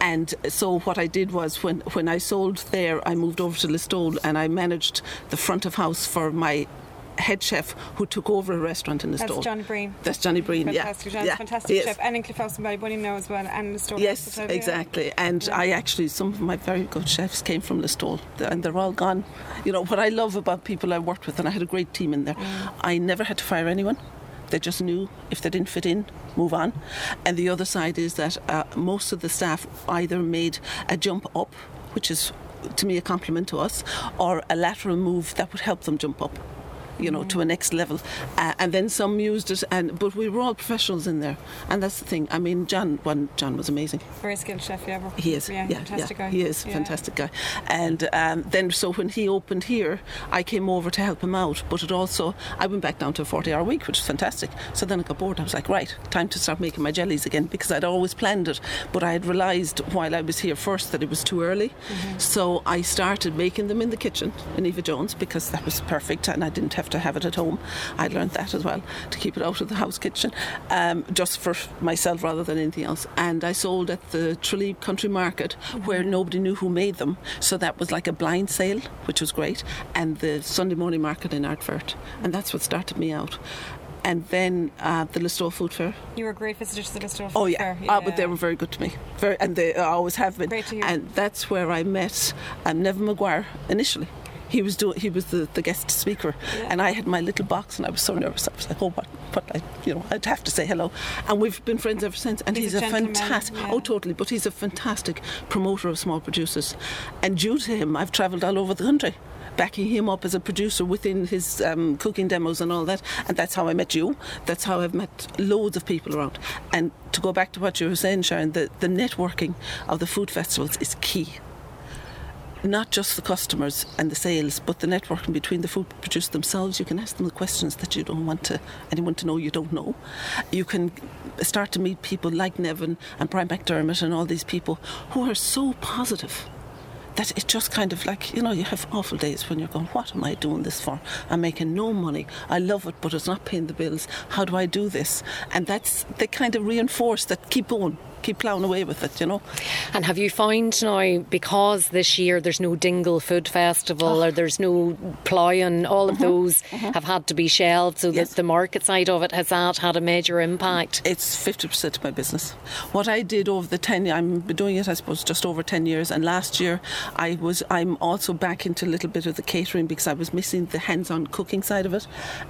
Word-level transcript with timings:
And 0.00 0.34
so 0.48 0.78
what 0.80 0.96
I 0.96 1.06
did 1.06 1.30
was 1.30 1.62
when, 1.62 1.80
when 1.92 2.08
I 2.08 2.18
sold 2.18 2.58
there, 2.70 3.06
I 3.06 3.14
moved 3.14 3.40
over 3.40 3.58
to 3.58 3.68
Listowel 3.68 4.16
and 4.24 4.38
I 4.38 4.48
managed 4.48 5.02
the 5.28 5.36
front 5.36 5.66
of 5.66 5.74
house 5.74 6.06
for 6.06 6.30
my 6.30 6.66
head 7.18 7.42
chef 7.42 7.72
who 7.96 8.06
took 8.06 8.30
over 8.30 8.54
a 8.54 8.58
restaurant 8.58 9.04
in 9.04 9.12
Listowel. 9.12 9.28
That's 9.28 9.44
Johnny 9.44 9.62
Breen. 9.62 9.94
That's 10.02 10.18
Johnny 10.18 10.40
Breen, 10.40 10.66
Fantastic, 10.66 11.12
yeah. 11.12 11.24
Yeah. 11.24 11.36
fantastic 11.36 11.76
yes. 11.76 11.84
chef. 11.84 11.98
And 12.00 12.16
in 12.16 12.22
Cliffhouse 12.22 12.56
and 12.56 12.66
Ballybunion 12.66 13.00
now 13.00 13.16
as 13.16 13.28
well, 13.28 13.46
and 13.46 13.74
the 13.74 13.78
store. 13.78 13.98
Yes, 14.00 14.38
exactly. 14.38 15.12
And 15.18 15.46
I 15.52 15.68
actually, 15.70 16.08
some 16.08 16.28
of 16.28 16.40
my 16.40 16.56
very 16.56 16.84
good 16.84 17.06
chefs 17.06 17.42
came 17.42 17.60
from 17.60 17.82
Listowel, 17.82 18.20
and 18.38 18.62
they're 18.62 18.76
all 18.76 18.92
gone. 18.92 19.24
You 19.66 19.72
know, 19.72 19.84
what 19.84 19.98
I 19.98 20.08
love 20.08 20.34
about 20.34 20.64
people 20.64 20.94
I 20.94 20.98
worked 20.98 21.26
with, 21.26 21.38
and 21.38 21.46
I 21.46 21.50
had 21.50 21.62
a 21.62 21.66
great 21.66 21.92
team 21.92 22.14
in 22.14 22.24
there, 22.24 22.36
Mm. 22.36 22.72
I 22.80 22.96
never 22.96 23.24
had 23.24 23.36
to 23.38 23.44
fire 23.44 23.68
anyone. 23.68 23.98
They 24.50 24.58
just 24.58 24.82
knew 24.82 25.08
if 25.30 25.40
they 25.40 25.50
didn't 25.50 25.68
fit 25.68 25.86
in, 25.86 26.06
move 26.36 26.52
on. 26.52 26.72
And 27.24 27.36
the 27.36 27.48
other 27.48 27.64
side 27.64 27.98
is 27.98 28.14
that 28.14 28.36
uh, 28.48 28.64
most 28.76 29.12
of 29.12 29.20
the 29.20 29.28
staff 29.28 29.66
either 29.88 30.18
made 30.18 30.58
a 30.88 30.96
jump 30.96 31.26
up, 31.36 31.54
which 31.94 32.10
is 32.10 32.32
to 32.76 32.86
me 32.86 32.96
a 32.96 33.00
compliment 33.00 33.48
to 33.48 33.58
us, 33.58 33.82
or 34.18 34.42
a 34.50 34.56
lateral 34.56 34.96
move 34.96 35.34
that 35.36 35.52
would 35.52 35.62
help 35.62 35.82
them 35.82 35.98
jump 35.98 36.20
up. 36.20 36.38
You 37.00 37.10
know, 37.10 37.24
to 37.24 37.40
a 37.40 37.44
next 37.44 37.72
level, 37.72 38.00
uh, 38.36 38.54
and 38.58 38.72
then 38.72 38.88
some 38.88 39.18
used 39.20 39.50
it, 39.50 39.62
and 39.70 39.98
but 39.98 40.14
we 40.14 40.28
were 40.28 40.40
all 40.40 40.54
professionals 40.54 41.06
in 41.06 41.20
there, 41.20 41.36
and 41.68 41.82
that's 41.82 41.98
the 41.98 42.04
thing. 42.04 42.28
I 42.30 42.38
mean, 42.38 42.66
John, 42.66 42.98
one 43.02 43.28
John 43.36 43.56
was 43.56 43.68
amazing. 43.68 44.00
Very 44.22 44.36
skilled 44.36 44.62
chef, 44.62 44.82
yeah. 44.86 45.10
He 45.16 45.34
is, 45.34 45.48
Yeah, 45.48 45.66
yeah, 45.68 45.78
fantastic 45.84 46.18
yeah, 46.18 46.26
guy. 46.26 46.30
he 46.30 46.42
is 46.42 46.64
a 46.64 46.68
Yeah. 46.68 46.74
fantastic 46.74 47.14
guy. 47.14 47.30
And 47.68 48.08
um, 48.12 48.42
then, 48.50 48.70
so 48.70 48.92
when 48.92 49.08
he 49.08 49.28
opened 49.28 49.64
here, 49.64 50.00
I 50.30 50.42
came 50.42 50.68
over 50.68 50.90
to 50.90 51.00
help 51.00 51.22
him 51.22 51.34
out. 51.34 51.62
But 51.70 51.82
it 51.82 51.90
also, 51.92 52.34
I 52.58 52.66
went 52.66 52.82
back 52.82 52.98
down 52.98 53.12
to 53.14 53.22
a 53.22 53.24
forty-hour 53.24 53.64
week, 53.64 53.86
which 53.86 53.98
is 53.98 54.04
fantastic. 54.04 54.50
So 54.74 54.84
then 54.86 55.00
I 55.00 55.02
got 55.02 55.18
bored. 55.18 55.40
I 55.40 55.42
was 55.44 55.54
like, 55.54 55.68
right, 55.68 55.94
time 56.10 56.28
to 56.28 56.38
start 56.38 56.60
making 56.60 56.82
my 56.82 56.92
jellies 56.92 57.26
again 57.26 57.44
because 57.44 57.70
I'd 57.72 57.84
always 57.84 58.14
planned 58.14 58.48
it, 58.48 58.60
but 58.92 59.02
I 59.02 59.12
had 59.12 59.24
realised 59.26 59.80
while 59.94 60.14
I 60.14 60.20
was 60.20 60.40
here 60.40 60.56
first 60.56 60.92
that 60.92 61.02
it 61.02 61.08
was 61.10 61.24
too 61.24 61.42
early. 61.42 61.68
Mm-hmm. 61.68 62.18
So 62.18 62.62
I 62.66 62.82
started 62.82 63.36
making 63.36 63.68
them 63.68 63.80
in 63.80 63.90
the 63.90 63.96
kitchen 63.96 64.32
in 64.56 64.66
Eva 64.66 64.82
Jones 64.82 65.14
because 65.14 65.50
that 65.50 65.64
was 65.64 65.80
perfect, 65.82 66.28
and 66.28 66.44
I 66.44 66.48
didn't 66.50 66.74
have 66.74 66.89
to 66.90 66.98
have 66.98 67.16
it 67.16 67.24
at 67.24 67.34
home. 67.36 67.58
I 67.98 68.08
learned 68.08 68.32
that 68.32 68.54
as 68.54 68.64
well 68.64 68.82
to 69.10 69.18
keep 69.18 69.36
it 69.36 69.42
out 69.42 69.60
of 69.60 69.68
the 69.68 69.76
house 69.76 69.98
kitchen, 69.98 70.32
um, 70.70 71.04
just 71.12 71.38
for 71.38 71.54
myself 71.80 72.22
rather 72.22 72.44
than 72.44 72.58
anything 72.58 72.84
else. 72.84 73.06
And 73.16 73.44
I 73.44 73.52
sold 73.52 73.90
at 73.90 74.10
the 74.10 74.36
Tralee 74.36 74.74
Country 74.74 75.08
Market 75.08 75.52
where 75.84 76.02
nobody 76.02 76.38
knew 76.38 76.54
who 76.56 76.68
made 76.68 76.96
them, 76.96 77.16
so 77.40 77.56
that 77.56 77.78
was 77.78 77.90
like 77.90 78.06
a 78.06 78.12
blind 78.12 78.50
sale, 78.50 78.80
which 79.06 79.20
was 79.20 79.32
great, 79.32 79.64
and 79.94 80.18
the 80.18 80.42
Sunday 80.42 80.74
morning 80.74 81.00
market 81.00 81.32
in 81.32 81.42
Ardfert, 81.44 81.94
and 82.22 82.32
that's 82.32 82.52
what 82.52 82.62
started 82.62 82.96
me 82.96 83.12
out. 83.12 83.38
And 84.02 84.26
then 84.28 84.70
uh, 84.80 85.04
the 85.12 85.20
Listowel 85.20 85.52
Food 85.52 85.74
Fair. 85.74 85.94
You 86.16 86.24
were 86.24 86.30
a 86.30 86.34
great 86.34 86.56
visitor 86.56 86.82
to 86.82 86.94
the 86.94 87.00
Listowel 87.00 87.32
Oh 87.36 87.44
Food 87.44 87.52
yeah, 87.52 87.74
Fair. 87.74 87.78
Ah, 87.88 88.00
but 88.00 88.16
they 88.16 88.26
were 88.26 88.34
very 88.34 88.56
good 88.56 88.72
to 88.72 88.80
me, 88.80 88.94
very, 89.18 89.38
and 89.38 89.56
they 89.56 89.74
always 89.74 90.14
have 90.16 90.38
been. 90.38 90.48
Great 90.48 90.66
to 90.66 90.76
hear. 90.76 90.84
And 90.86 91.10
that's 91.10 91.50
where 91.50 91.70
I 91.70 91.82
met 91.82 92.32
um, 92.64 92.82
Neven 92.82 93.00
Maguire 93.00 93.46
initially. 93.68 94.08
He 94.50 94.62
was 94.62 94.76
doing. 94.76 94.98
He 95.00 95.10
was 95.10 95.26
the, 95.26 95.48
the 95.54 95.62
guest 95.62 95.90
speaker, 95.90 96.34
and 96.68 96.82
I 96.82 96.90
had 96.92 97.06
my 97.06 97.20
little 97.20 97.44
box, 97.44 97.78
and 97.78 97.86
I 97.86 97.90
was 97.90 98.02
so 98.02 98.14
nervous. 98.14 98.48
I 98.48 98.54
was 98.56 98.68
like, 98.68 98.82
"Oh, 98.82 98.90
what? 98.90 99.06
What? 99.34 99.44
I, 99.54 99.62
you 99.86 99.94
know, 99.94 100.04
I'd 100.10 100.24
have 100.26 100.42
to 100.44 100.50
say 100.50 100.66
hello." 100.66 100.90
And 101.28 101.40
we've 101.40 101.64
been 101.64 101.78
friends 101.78 102.02
ever 102.04 102.16
since. 102.16 102.42
And 102.42 102.56
He's 102.56 102.72
he's, 102.72 102.82
a 102.82 102.86
a, 102.86 102.90
fantastic. 102.90 103.56
yeah. 103.56 103.70
Oh, 103.70 103.80
totally. 103.80 104.14
But 104.14 104.28
he's 104.30 104.46
a 104.46 104.50
fantastic 104.50 105.22
promoter 105.48 105.88
of 105.88 105.98
small 105.98 106.20
producers, 106.20 106.76
and 107.22 107.38
due 107.38 107.58
to 107.58 107.76
him, 107.76 107.96
I've 107.96 108.12
travelled 108.12 108.44
all 108.44 108.58
over 108.58 108.74
the 108.74 108.84
country. 108.84 109.14
Backing 109.56 109.88
him 109.88 110.08
up 110.08 110.24
as 110.24 110.34
a 110.34 110.40
producer 110.40 110.84
within 110.86 111.26
his 111.26 111.60
um, 111.60 111.98
cooking 111.98 112.28
demos 112.28 112.60
and 112.62 112.72
all 112.72 112.84
that, 112.86 113.02
and 113.28 113.36
that's 113.36 113.54
how 113.54 113.68
I 113.68 113.74
met 113.74 113.94
you. 113.94 114.16
That's 114.46 114.64
how 114.64 114.80
I've 114.80 114.94
met 114.94 115.26
loads 115.38 115.76
of 115.76 115.84
people 115.84 116.16
around. 116.16 116.38
And 116.72 116.92
to 117.12 117.20
go 117.20 117.32
back 117.32 117.52
to 117.52 117.60
what 117.60 117.78
you 117.80 117.88
were 117.88 117.96
saying, 117.96 118.22
Sharon, 118.22 118.52
the, 118.52 118.70
the 118.78 118.86
networking 118.86 119.54
of 119.86 119.98
the 119.98 120.06
food 120.06 120.30
festivals 120.30 120.78
is 120.78 120.94
key 121.02 121.40
not 122.62 122.90
just 122.90 123.16
the 123.16 123.22
customers 123.22 123.86
and 123.98 124.10
the 124.10 124.16
sales, 124.16 124.60
but 124.60 124.80
the 124.80 124.86
networking 124.86 125.32
between 125.32 125.62
the 125.62 125.68
food 125.68 125.88
producers 125.88 126.28
themselves. 126.28 126.78
You 126.78 126.84
can 126.84 126.98
ask 126.98 127.16
them 127.16 127.26
the 127.26 127.32
questions 127.32 127.76
that 127.76 127.96
you 127.96 128.02
don't 128.02 128.26
want 128.26 128.44
to 128.44 128.60
anyone 128.92 129.14
to 129.16 129.26
know 129.26 129.36
you 129.36 129.50
don't 129.50 129.72
know. 129.72 129.94
You 130.50 130.64
can 130.64 130.92
start 131.42 131.72
to 131.72 131.80
meet 131.80 132.02
people 132.02 132.30
like 132.30 132.56
Neven 132.56 132.96
and 133.18 133.30
Brian 133.30 133.48
McDermott 133.48 134.02
and 134.02 134.12
all 134.12 134.26
these 134.26 134.44
people 134.44 134.78
who 135.10 135.30
are 135.30 135.34
so 135.34 135.74
positive 135.80 136.48
that 137.16 137.36
it 137.36 137.46
just 137.48 137.70
kind 137.72 137.92
of 137.92 138.06
like 138.06 138.34
you 138.34 138.42
know 138.42 138.52
you 138.52 138.64
have 138.64 138.86
awful 138.92 139.18
days 139.18 139.48
when 139.48 139.58
you're 139.58 139.68
going 139.68 139.86
what 139.86 140.14
am 140.14 140.24
I 140.24 140.34
doing 140.34 140.62
this 140.62 140.80
for? 140.80 141.00
I'm 141.28 141.40
making 141.40 141.74
no 141.74 141.92
money. 141.92 142.26
I 142.48 142.58
love 142.58 142.86
it 142.86 142.94
but 143.00 143.14
it's 143.14 143.26
not 143.26 143.44
paying 143.44 143.66
the 143.66 143.74
bills. 143.74 144.06
How 144.30 144.44
do 144.44 144.56
I 144.56 144.66
do 144.66 144.88
this? 144.88 145.22
And 145.52 145.66
that's 145.66 146.04
they 146.18 146.26
kind 146.26 146.54
of 146.54 146.64
reinforce 146.66 147.24
that 147.26 147.50
keep 147.50 147.68
going 147.68 147.98
keep 148.22 148.38
ploughing 148.38 148.64
away 148.64 148.84
with 148.84 149.02
it, 149.02 149.20
you 149.20 149.26
know. 149.26 149.42
And 149.92 150.04
have 150.04 150.18
you 150.18 150.30
found 150.30 150.82
now, 150.82 151.18
because 151.30 151.88
this 151.88 152.18
year 152.18 152.40
there's 152.40 152.60
no 152.60 152.76
Dingle 152.76 153.20
Food 153.20 153.48
Festival 153.48 154.22
oh. 154.22 154.24
or 154.24 154.30
there's 154.30 154.60
no 154.60 154.96
ploughing, 155.24 155.86
all 155.86 156.08
of 156.08 156.16
mm-hmm. 156.16 156.24
those 156.24 156.62
mm-hmm. 156.62 156.92
have 156.92 157.04
had 157.04 157.26
to 157.28 157.34
be 157.34 157.48
shelved, 157.48 157.98
so 157.98 158.10
yes. 158.10 158.30
that 158.30 158.36
the 158.36 158.42
market 158.42 158.84
side 158.84 159.08
of 159.08 159.22
it 159.22 159.32
has 159.32 159.48
that 159.48 159.78
had 159.78 159.96
a 159.96 160.00
major 160.00 160.40
impact? 160.40 161.02
It's 161.04 161.36
50% 161.36 161.96
of 161.96 162.04
my 162.04 162.10
business. 162.10 162.52
What 162.92 163.08
I 163.08 163.22
did 163.22 163.48
over 163.48 163.66
the 163.66 163.78
10 163.78 164.10
I'm 164.10 164.40
doing 164.40 164.76
it, 164.76 164.88
I 164.88 164.94
suppose, 164.94 165.24
just 165.24 165.44
over 165.44 165.62
10 165.62 165.86
years, 165.86 166.10
and 166.10 166.24
last 166.24 166.60
year 166.60 166.80
I 167.16 167.38
was, 167.40 167.62
I'm 167.70 167.96
also 168.00 168.32
back 168.32 168.66
into 168.66 168.86
a 168.86 168.88
little 168.88 169.10
bit 169.10 169.26
of 169.26 169.36
the 169.36 169.42
catering 169.42 169.86
because 169.86 170.06
I 170.06 170.12
was 170.12 170.32
missing 170.32 170.66
the 170.66 170.78
hands 170.78 171.10
on 171.10 171.26
cooking 171.26 171.62
side 171.62 171.86
of 171.86 171.94
it. 171.94 172.06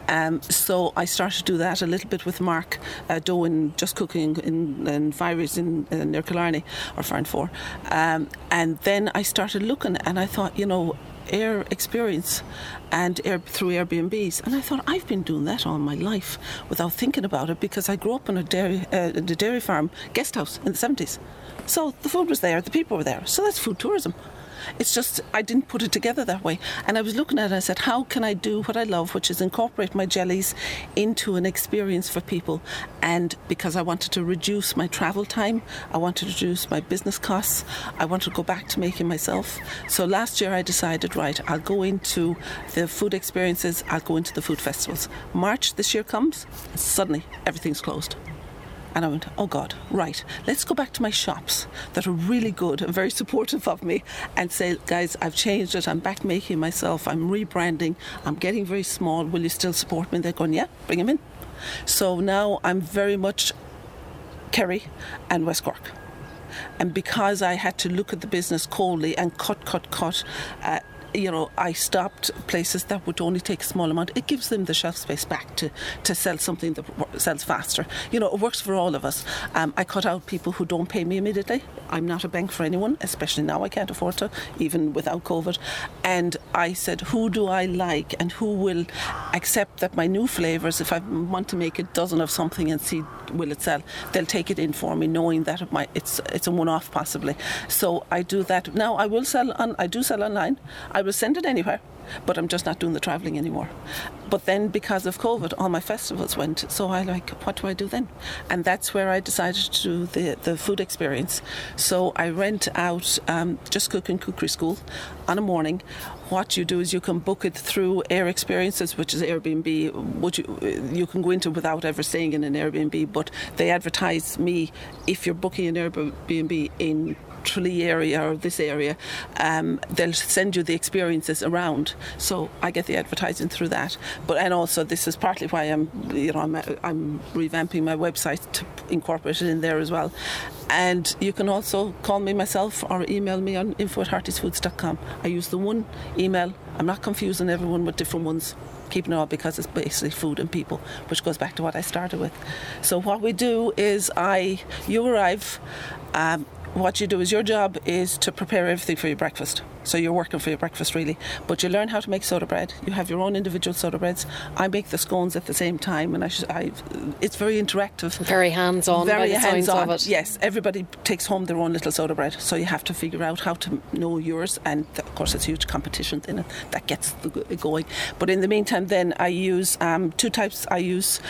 Um, 0.09 0.43
so 0.43 0.93
I 0.97 1.05
started 1.05 1.39
to 1.39 1.45
do 1.45 1.59
that 1.59 1.83
a 1.83 1.87
little 1.87 2.09
bit 2.09 2.27
with 2.27 2.41
Mark 2.41 2.79
uh, 3.09 3.19
Doe 3.19 3.45
in 3.45 3.75
Just 3.77 3.97
Cooking 3.97 4.37
in, 4.39 4.87
in 4.87 5.13
Firies 5.13 5.57
in, 5.91 6.11
near 6.11 6.23
Killarney 6.23 6.65
or 6.97 7.03
Farranfore. 7.03 7.51
Um, 7.91 8.29
and 8.51 8.79
then 8.81 9.11
I 9.15 9.23
started 9.23 9.63
looking 9.63 9.97
and 9.99 10.19
I 10.19 10.27
thought, 10.27 10.59
you 10.59 10.67
know, 10.67 10.97
air 11.31 11.65
experience 11.71 12.43
and 12.91 13.21
air, 13.25 13.39
through 13.39 13.71
Airbnbs. 13.71 14.45
And 14.45 14.55
I 14.55 14.61
thought, 14.61 14.83
I've 14.87 15.07
been 15.07 15.23
doing 15.23 15.45
that 15.45 15.67
all 15.67 15.79
my 15.79 15.95
life 15.95 16.39
without 16.69 16.93
thinking 16.93 17.25
about 17.25 17.51
it 17.51 17.61
because 17.61 17.89
I 17.89 17.97
grew 17.97 18.15
up 18.15 18.29
in 18.29 18.37
a 18.37 18.43
dairy, 18.43 18.85
uh, 18.93 19.11
dairy 19.11 19.61
farm 19.61 19.91
guest 20.13 20.35
house 20.35 20.59
in 20.65 20.73
the 20.73 20.79
70s. 20.79 21.19
So 21.67 21.95
the 22.03 22.09
food 22.09 22.29
was 22.29 22.41
there, 22.41 22.61
the 22.61 22.71
people 22.71 22.97
were 22.97 23.05
there. 23.05 23.23
So 23.27 23.43
that's 23.45 23.59
food 23.59 23.79
tourism. 23.79 24.15
It's 24.79 24.95
just 24.95 25.21
I 25.33 25.43
didn't 25.43 25.69
put 25.69 25.83
it 25.83 25.93
together 25.93 26.25
that 26.25 26.45
way. 26.45 26.59
And 26.87 26.97
I 26.97 27.03
was 27.03 27.17
looking 27.17 27.39
at 27.39 27.43
it 27.43 27.47
and 27.47 27.55
I 27.55 27.61
said, 27.61 27.81
how 27.81 28.05
can 28.05 28.25
I 28.25 28.35
do 28.35 28.63
what 28.63 28.77
I 28.77 28.85
love, 28.85 29.15
which 29.15 29.31
is 29.31 29.41
incorporate 29.41 29.95
my 29.95 30.07
jellies 30.07 30.55
into 30.97 31.37
an 31.37 31.47
experience 31.47 32.09
for 32.09 32.21
people? 32.21 32.63
And 33.03 33.35
because 33.49 33.77
I 33.77 33.83
wanted 33.83 34.13
to 34.13 34.25
reduce 34.25 34.77
my 34.77 34.87
travel 34.87 35.25
time, 35.25 35.63
I 35.93 35.99
wanted 35.99 36.29
to 36.29 36.33
reduce 36.33 36.71
my 36.71 36.81
business 36.81 37.19
costs, 37.19 37.65
I 37.99 38.05
wanted 38.05 38.31
to 38.31 38.37
go 38.37 38.43
back 38.43 38.69
to 38.69 38.81
making 38.81 39.09
myself. 39.09 39.59
So 39.89 40.05
last 40.05 40.41
year 40.41 40.53
I 40.53 40.63
decided, 40.63 41.17
right, 41.17 41.41
I'll 41.51 41.59
go 41.59 41.83
into 41.83 42.37
the 42.75 42.89
food 42.89 43.15
experiences, 43.15 43.85
I'll 43.89 44.01
go 44.01 44.17
into 44.17 44.35
the 44.35 44.43
food 44.43 44.61
festivals. 44.61 45.09
March 45.35 45.75
this 45.75 45.95
year 45.95 46.05
comes, 46.05 46.47
suddenly 46.75 47.25
everything's 47.47 47.81
closed. 47.81 48.17
And 48.95 49.05
I 49.05 49.09
went, 49.09 49.27
oh 49.39 49.47
God, 49.47 49.75
right, 49.91 50.23
let's 50.47 50.65
go 50.65 50.75
back 50.75 50.93
to 50.95 51.03
my 51.03 51.11
shops 51.11 51.67
that 51.93 52.07
are 52.07 52.13
really 52.13 52.51
good 52.51 52.83
and 52.83 52.93
very 52.93 53.11
supportive 53.21 53.69
of 53.69 53.83
me 53.83 54.03
and 54.37 54.51
say, 54.51 54.77
guys, 54.87 55.17
I've 55.21 55.35
changed 55.35 55.75
it. 55.75 55.87
I'm 55.87 56.01
back 56.01 56.25
making 56.25 56.59
myself. 56.59 57.07
I'm 57.07 57.31
rebranding. 57.31 57.95
I'm 58.25 58.35
getting 58.35 58.65
very 58.65 58.83
small. 58.83 59.25
Will 59.25 59.43
you 59.43 59.49
still 59.49 59.73
support 59.73 60.11
me? 60.11 60.17
And 60.17 60.25
they're 60.25 60.33
going, 60.33 60.53
yeah, 60.53 60.67
bring 60.87 60.99
them 60.99 61.09
in. 61.09 61.19
So 61.85 62.21
now 62.21 62.61
I'm 62.65 62.81
very 62.81 63.17
much 63.17 63.53
Kerry 64.51 64.85
and 65.29 65.47
West 65.47 65.65
Cork. 65.65 65.93
And 66.79 66.93
because 66.93 67.43
I 67.43 67.55
had 67.55 67.79
to 67.79 67.89
look 67.89 68.13
at 68.13 68.21
the 68.21 68.27
business 68.27 68.67
coldly 68.67 69.17
and 69.17 69.37
cut, 69.39 69.65
cut, 69.65 69.91
cut, 69.91 70.25
uh, 70.63 70.81
you 71.15 71.31
know, 71.31 71.51
I 71.59 71.73
stopped 71.73 72.31
places 72.47 72.85
that 72.85 73.07
would 73.07 73.21
only 73.21 73.41
take 73.41 73.61
a 73.63 73.65
small 73.65 73.91
amount. 73.91 74.11
It 74.15 74.27
gives 74.27 74.49
them 74.49 74.65
the 74.65 74.75
shelf 74.75 74.97
space 74.97 75.25
back 75.25 75.57
to, 75.57 75.71
to 76.05 76.15
sell 76.15 76.39
something 76.39 76.75
that 76.75 76.85
sells 77.21 77.43
faster. 77.43 77.87
You 78.11 78.21
know, 78.21 78.29
it 78.33 78.41
works 78.41 78.61
for 78.61 78.75
all 78.75 78.95
of 78.95 79.05
us. 79.05 79.25
Um, 79.55 79.75
I 79.77 79.85
cut 79.85 80.07
out 80.07 80.27
people 80.27 80.53
who 80.53 80.65
don't 80.65 80.89
pay 80.89 81.05
me 81.05 81.17
immediately. 81.17 81.63
I'm 81.89 82.07
not 82.07 82.25
a 82.25 82.29
bank 82.29 82.53
for 82.53 82.63
anyone, 82.65 82.97
especially 83.01 83.43
now 83.43 83.65
I 83.65 83.69
can't 83.69 83.91
afford 83.91 84.17
to, 84.19 84.31
even 84.59 84.93
without 84.93 85.25
COVID. 85.25 85.59
And 86.05 86.37
I 86.55 86.73
said, 86.73 87.01
who 87.01 87.31
do 87.31 87.47
I 87.47 87.67
like 87.67 88.15
and 88.21 88.33
who 88.33 88.53
will 88.53 88.87
accept 89.35 89.81
that 89.81 89.97
my 89.97 90.07
new 90.07 90.27
flavours, 90.27 90.81
if 90.81 90.93
I 90.93 90.99
want 90.99 91.49
to 91.49 91.57
make 91.57 91.79
a 91.79 91.85
dozen 91.85 92.21
of 92.21 92.31
something 92.31 92.71
and 92.71 92.81
see 92.81 93.03
will 93.33 93.53
it 93.53 93.63
sell, 93.63 93.83
they'll 94.13 94.27
take 94.27 94.51
it 94.51 94.59
in 94.59 94.73
for 94.73 94.97
me, 94.97 95.07
knowing 95.07 95.45
that 95.45 95.63
it 95.63 95.73
might, 95.73 95.91
it's 95.95 96.21
it's 96.33 96.47
a 96.47 96.51
one-off 96.51 96.91
possibly. 96.91 97.37
So 97.69 98.05
I 98.11 98.23
do 98.23 98.43
that. 98.45 98.75
Now 98.75 98.97
I 98.97 99.07
will 99.07 99.25
sell 99.25 99.53
on. 99.53 99.77
I 99.79 99.87
do 99.87 100.03
sell 100.03 100.23
online. 100.23 100.59
I 100.93 101.00
will 101.03 101.13
send 101.13 101.37
it 101.37 101.47
anywhere 101.47 101.81
but 102.27 102.39
I'm 102.39 102.49
just 102.49 102.67
not 102.67 102.79
doing 102.79 102.93
the 102.93 103.01
travelling 103.01 103.39
anymore. 103.39 103.69
But 104.29 104.47
then 104.47 104.69
because 104.69 105.07
of 105.07 105.19
COVID, 105.19 105.55
all 105.59 105.69
my 105.69 105.81
festivals 105.81 106.37
went. 106.37 106.65
So 106.71 106.89
I 106.89 107.03
like, 107.03 107.31
what 107.45 107.57
do 107.57 107.67
I 107.67 107.73
do 107.73 107.87
then? 107.87 108.09
And 108.49 108.65
that's 108.65 108.95
where 108.95 109.11
I 109.11 109.21
decided 109.21 109.73
to 109.73 109.83
do 109.83 110.07
the, 110.07 110.37
the 110.43 110.57
food 110.57 110.81
experience. 110.81 111.43
So 111.77 112.13
I 112.17 112.29
rent 112.29 112.69
out 112.75 113.19
um, 113.29 113.59
Just 113.71 113.91
Cooking 113.91 114.19
Cookery 114.19 114.49
School 114.49 114.79
on 115.27 115.39
a 115.39 115.41
morning. 115.41 115.83
What 116.29 116.57
you 116.57 116.65
do 116.65 116.79
is 116.79 116.93
you 116.93 117.01
can 117.01 117.19
book 117.19 117.45
it 117.45 117.55
through 117.55 118.05
Air 118.09 118.29
Experiences, 118.29 118.97
which 118.97 119.15
is 119.15 119.23
Airbnb, 119.23 120.21
which 120.21 120.39
you, 120.39 120.89
you 120.93 121.07
can 121.07 121.23
go 121.23 121.31
into 121.31 121.51
without 121.51 121.85
ever 121.85 122.05
staying 122.05 122.35
in 122.35 122.45
an 122.45 122.55
Airbnb, 122.55 123.13
but 123.13 123.31
they 123.57 123.71
advertise 123.71 124.39
me 124.39 124.71
if 125.09 125.27
you're 125.27 125.35
booking 125.35 125.67
an 125.67 125.75
Airbnb 125.75 126.71
in 126.79 127.17
Tralee 127.45 127.83
area 127.85 128.23
or 128.23 128.37
this 128.37 128.61
area, 128.61 128.97
um, 129.39 129.81
they'll 129.91 130.13
send 130.13 130.57
you 130.57 130.63
the 130.63 130.75
experiences 130.75 131.43
around. 131.43 131.95
So 132.19 132.51
I 132.63 132.71
get 132.71 132.87
the 132.87 132.97
advertising 132.97 133.49
through 133.49 133.69
that. 133.69 133.97
But 134.27 134.39
and 134.39 134.55
also 134.55 134.85
this 134.85 135.07
is 135.09 135.17
partly 135.17 135.47
why 135.49 135.65
I'm 135.65 135.91
you 136.13 136.33
know 136.33 136.41
I'm, 136.41 136.57
I'm 136.83 137.21
revamping 137.35 137.83
my 137.83 137.97
website 137.97 138.51
to 138.53 138.65
incorporate 138.89 139.43
it 139.43 139.49
in 139.49 139.61
there 139.61 139.79
as 139.79 139.91
well. 139.91 140.13
And 140.69 141.15
you 141.21 141.33
can 141.33 141.49
also 141.49 141.93
call 142.03 142.21
me 142.21 142.33
myself 142.33 142.85
or 142.89 143.05
email 143.09 143.41
me 143.41 143.57
on 143.57 143.73
info 143.79 144.03
at 144.03 144.09
heartiesfoods.com. 144.09 144.99
I 145.25 145.27
use 145.27 145.49
the 145.49 145.59
one 145.59 145.85
email. 146.17 146.55
I'm 146.79 146.87
not 146.87 147.03
confusing 147.03 147.51
everyone 147.51 147.85
with 147.85 147.97
different 147.97 148.25
ones 148.25 148.55
keeping 148.91 149.13
it 149.13 149.17
all 149.17 149.27
because 149.27 149.59
it's 149.59 149.69
basically 149.69 150.11
food 150.11 150.39
and 150.39 150.51
people, 150.51 150.81
which 151.09 151.25
goes 151.25 151.39
back 151.39 151.55
to 151.57 151.63
what 151.63 151.75
I 151.75 151.81
started 151.81 152.21
with. 152.21 152.33
So 152.83 153.01
what 153.01 153.21
we 153.21 153.33
do 153.33 153.73
is 153.77 154.11
I 154.17 154.61
you 154.87 155.07
arrive. 155.07 155.61
Um, 156.13 156.45
what 156.75 157.01
you 157.01 157.07
do 157.07 157.21
is 157.21 157.33
your 157.33 157.43
job 157.43 157.79
is 157.85 158.17
to 158.19 158.31
prepare 158.31 158.69
everything 158.69 158.97
for 158.97 159.09
your 159.09 159.17
breakfast. 159.17 159.63
So 159.83 159.99
you're 159.99 160.13
working 160.13 160.39
for 160.39 160.51
your 160.51 160.59
breakfast 160.59 160.95
really, 160.95 161.17
but 161.47 161.63
you 161.63 161.69
learn 161.69 161.89
how 161.89 162.01
to 162.01 162.11
make 162.11 162.23
soda 162.23 162.47
bread. 162.47 162.75
You 162.87 162.93
have 162.93 163.11
your 163.11 163.21
own 163.21 163.35
individual 163.35 163.75
soda 163.75 163.99
breads. 163.99 164.27
I 164.57 164.69
make 164.69 164.89
the 164.89 164.99
scones 164.99 165.37
at 165.37 165.47
the 165.47 165.55
same 165.55 165.79
time, 165.79 166.15
and 166.15 166.23
I, 166.23 166.31
I 166.49 166.73
it's 167.21 167.37
very 167.37 167.61
interactive, 167.61 168.17
very 168.19 168.51
hands-on. 168.51 169.07
Very 169.07 169.31
hands-on. 169.31 169.89
Yes, 170.03 170.39
everybody 170.43 170.87
takes 171.03 171.27
home 171.27 171.47
their 171.47 171.57
own 171.57 171.73
little 171.73 171.91
soda 171.91 172.15
bread, 172.15 172.35
so 172.39 172.57
you 172.57 172.67
have 172.67 172.85
to 172.85 172.95
figure 172.95 173.23
out 173.23 173.41
how 173.41 173.55
to 173.55 173.83
know 173.93 174.19
yours, 174.19 174.61
and 174.65 174.87
of 174.99 175.15
course 175.15 175.35
it's 175.35 175.47
huge 175.47 175.67
competition 175.67 176.23
in 176.29 176.41
it 176.41 176.47
that 176.71 176.87
gets 176.87 177.15
it 177.25 177.61
going. 177.61 177.87
But 178.19 178.31
in 178.31 178.43
the 178.43 178.49
meantime, 178.49 178.89
then 178.89 179.15
I 179.19 179.29
use 179.29 179.79
um, 179.81 180.13
two 180.13 180.31
types. 180.31 180.67
I 180.71 180.79
use 180.79 181.21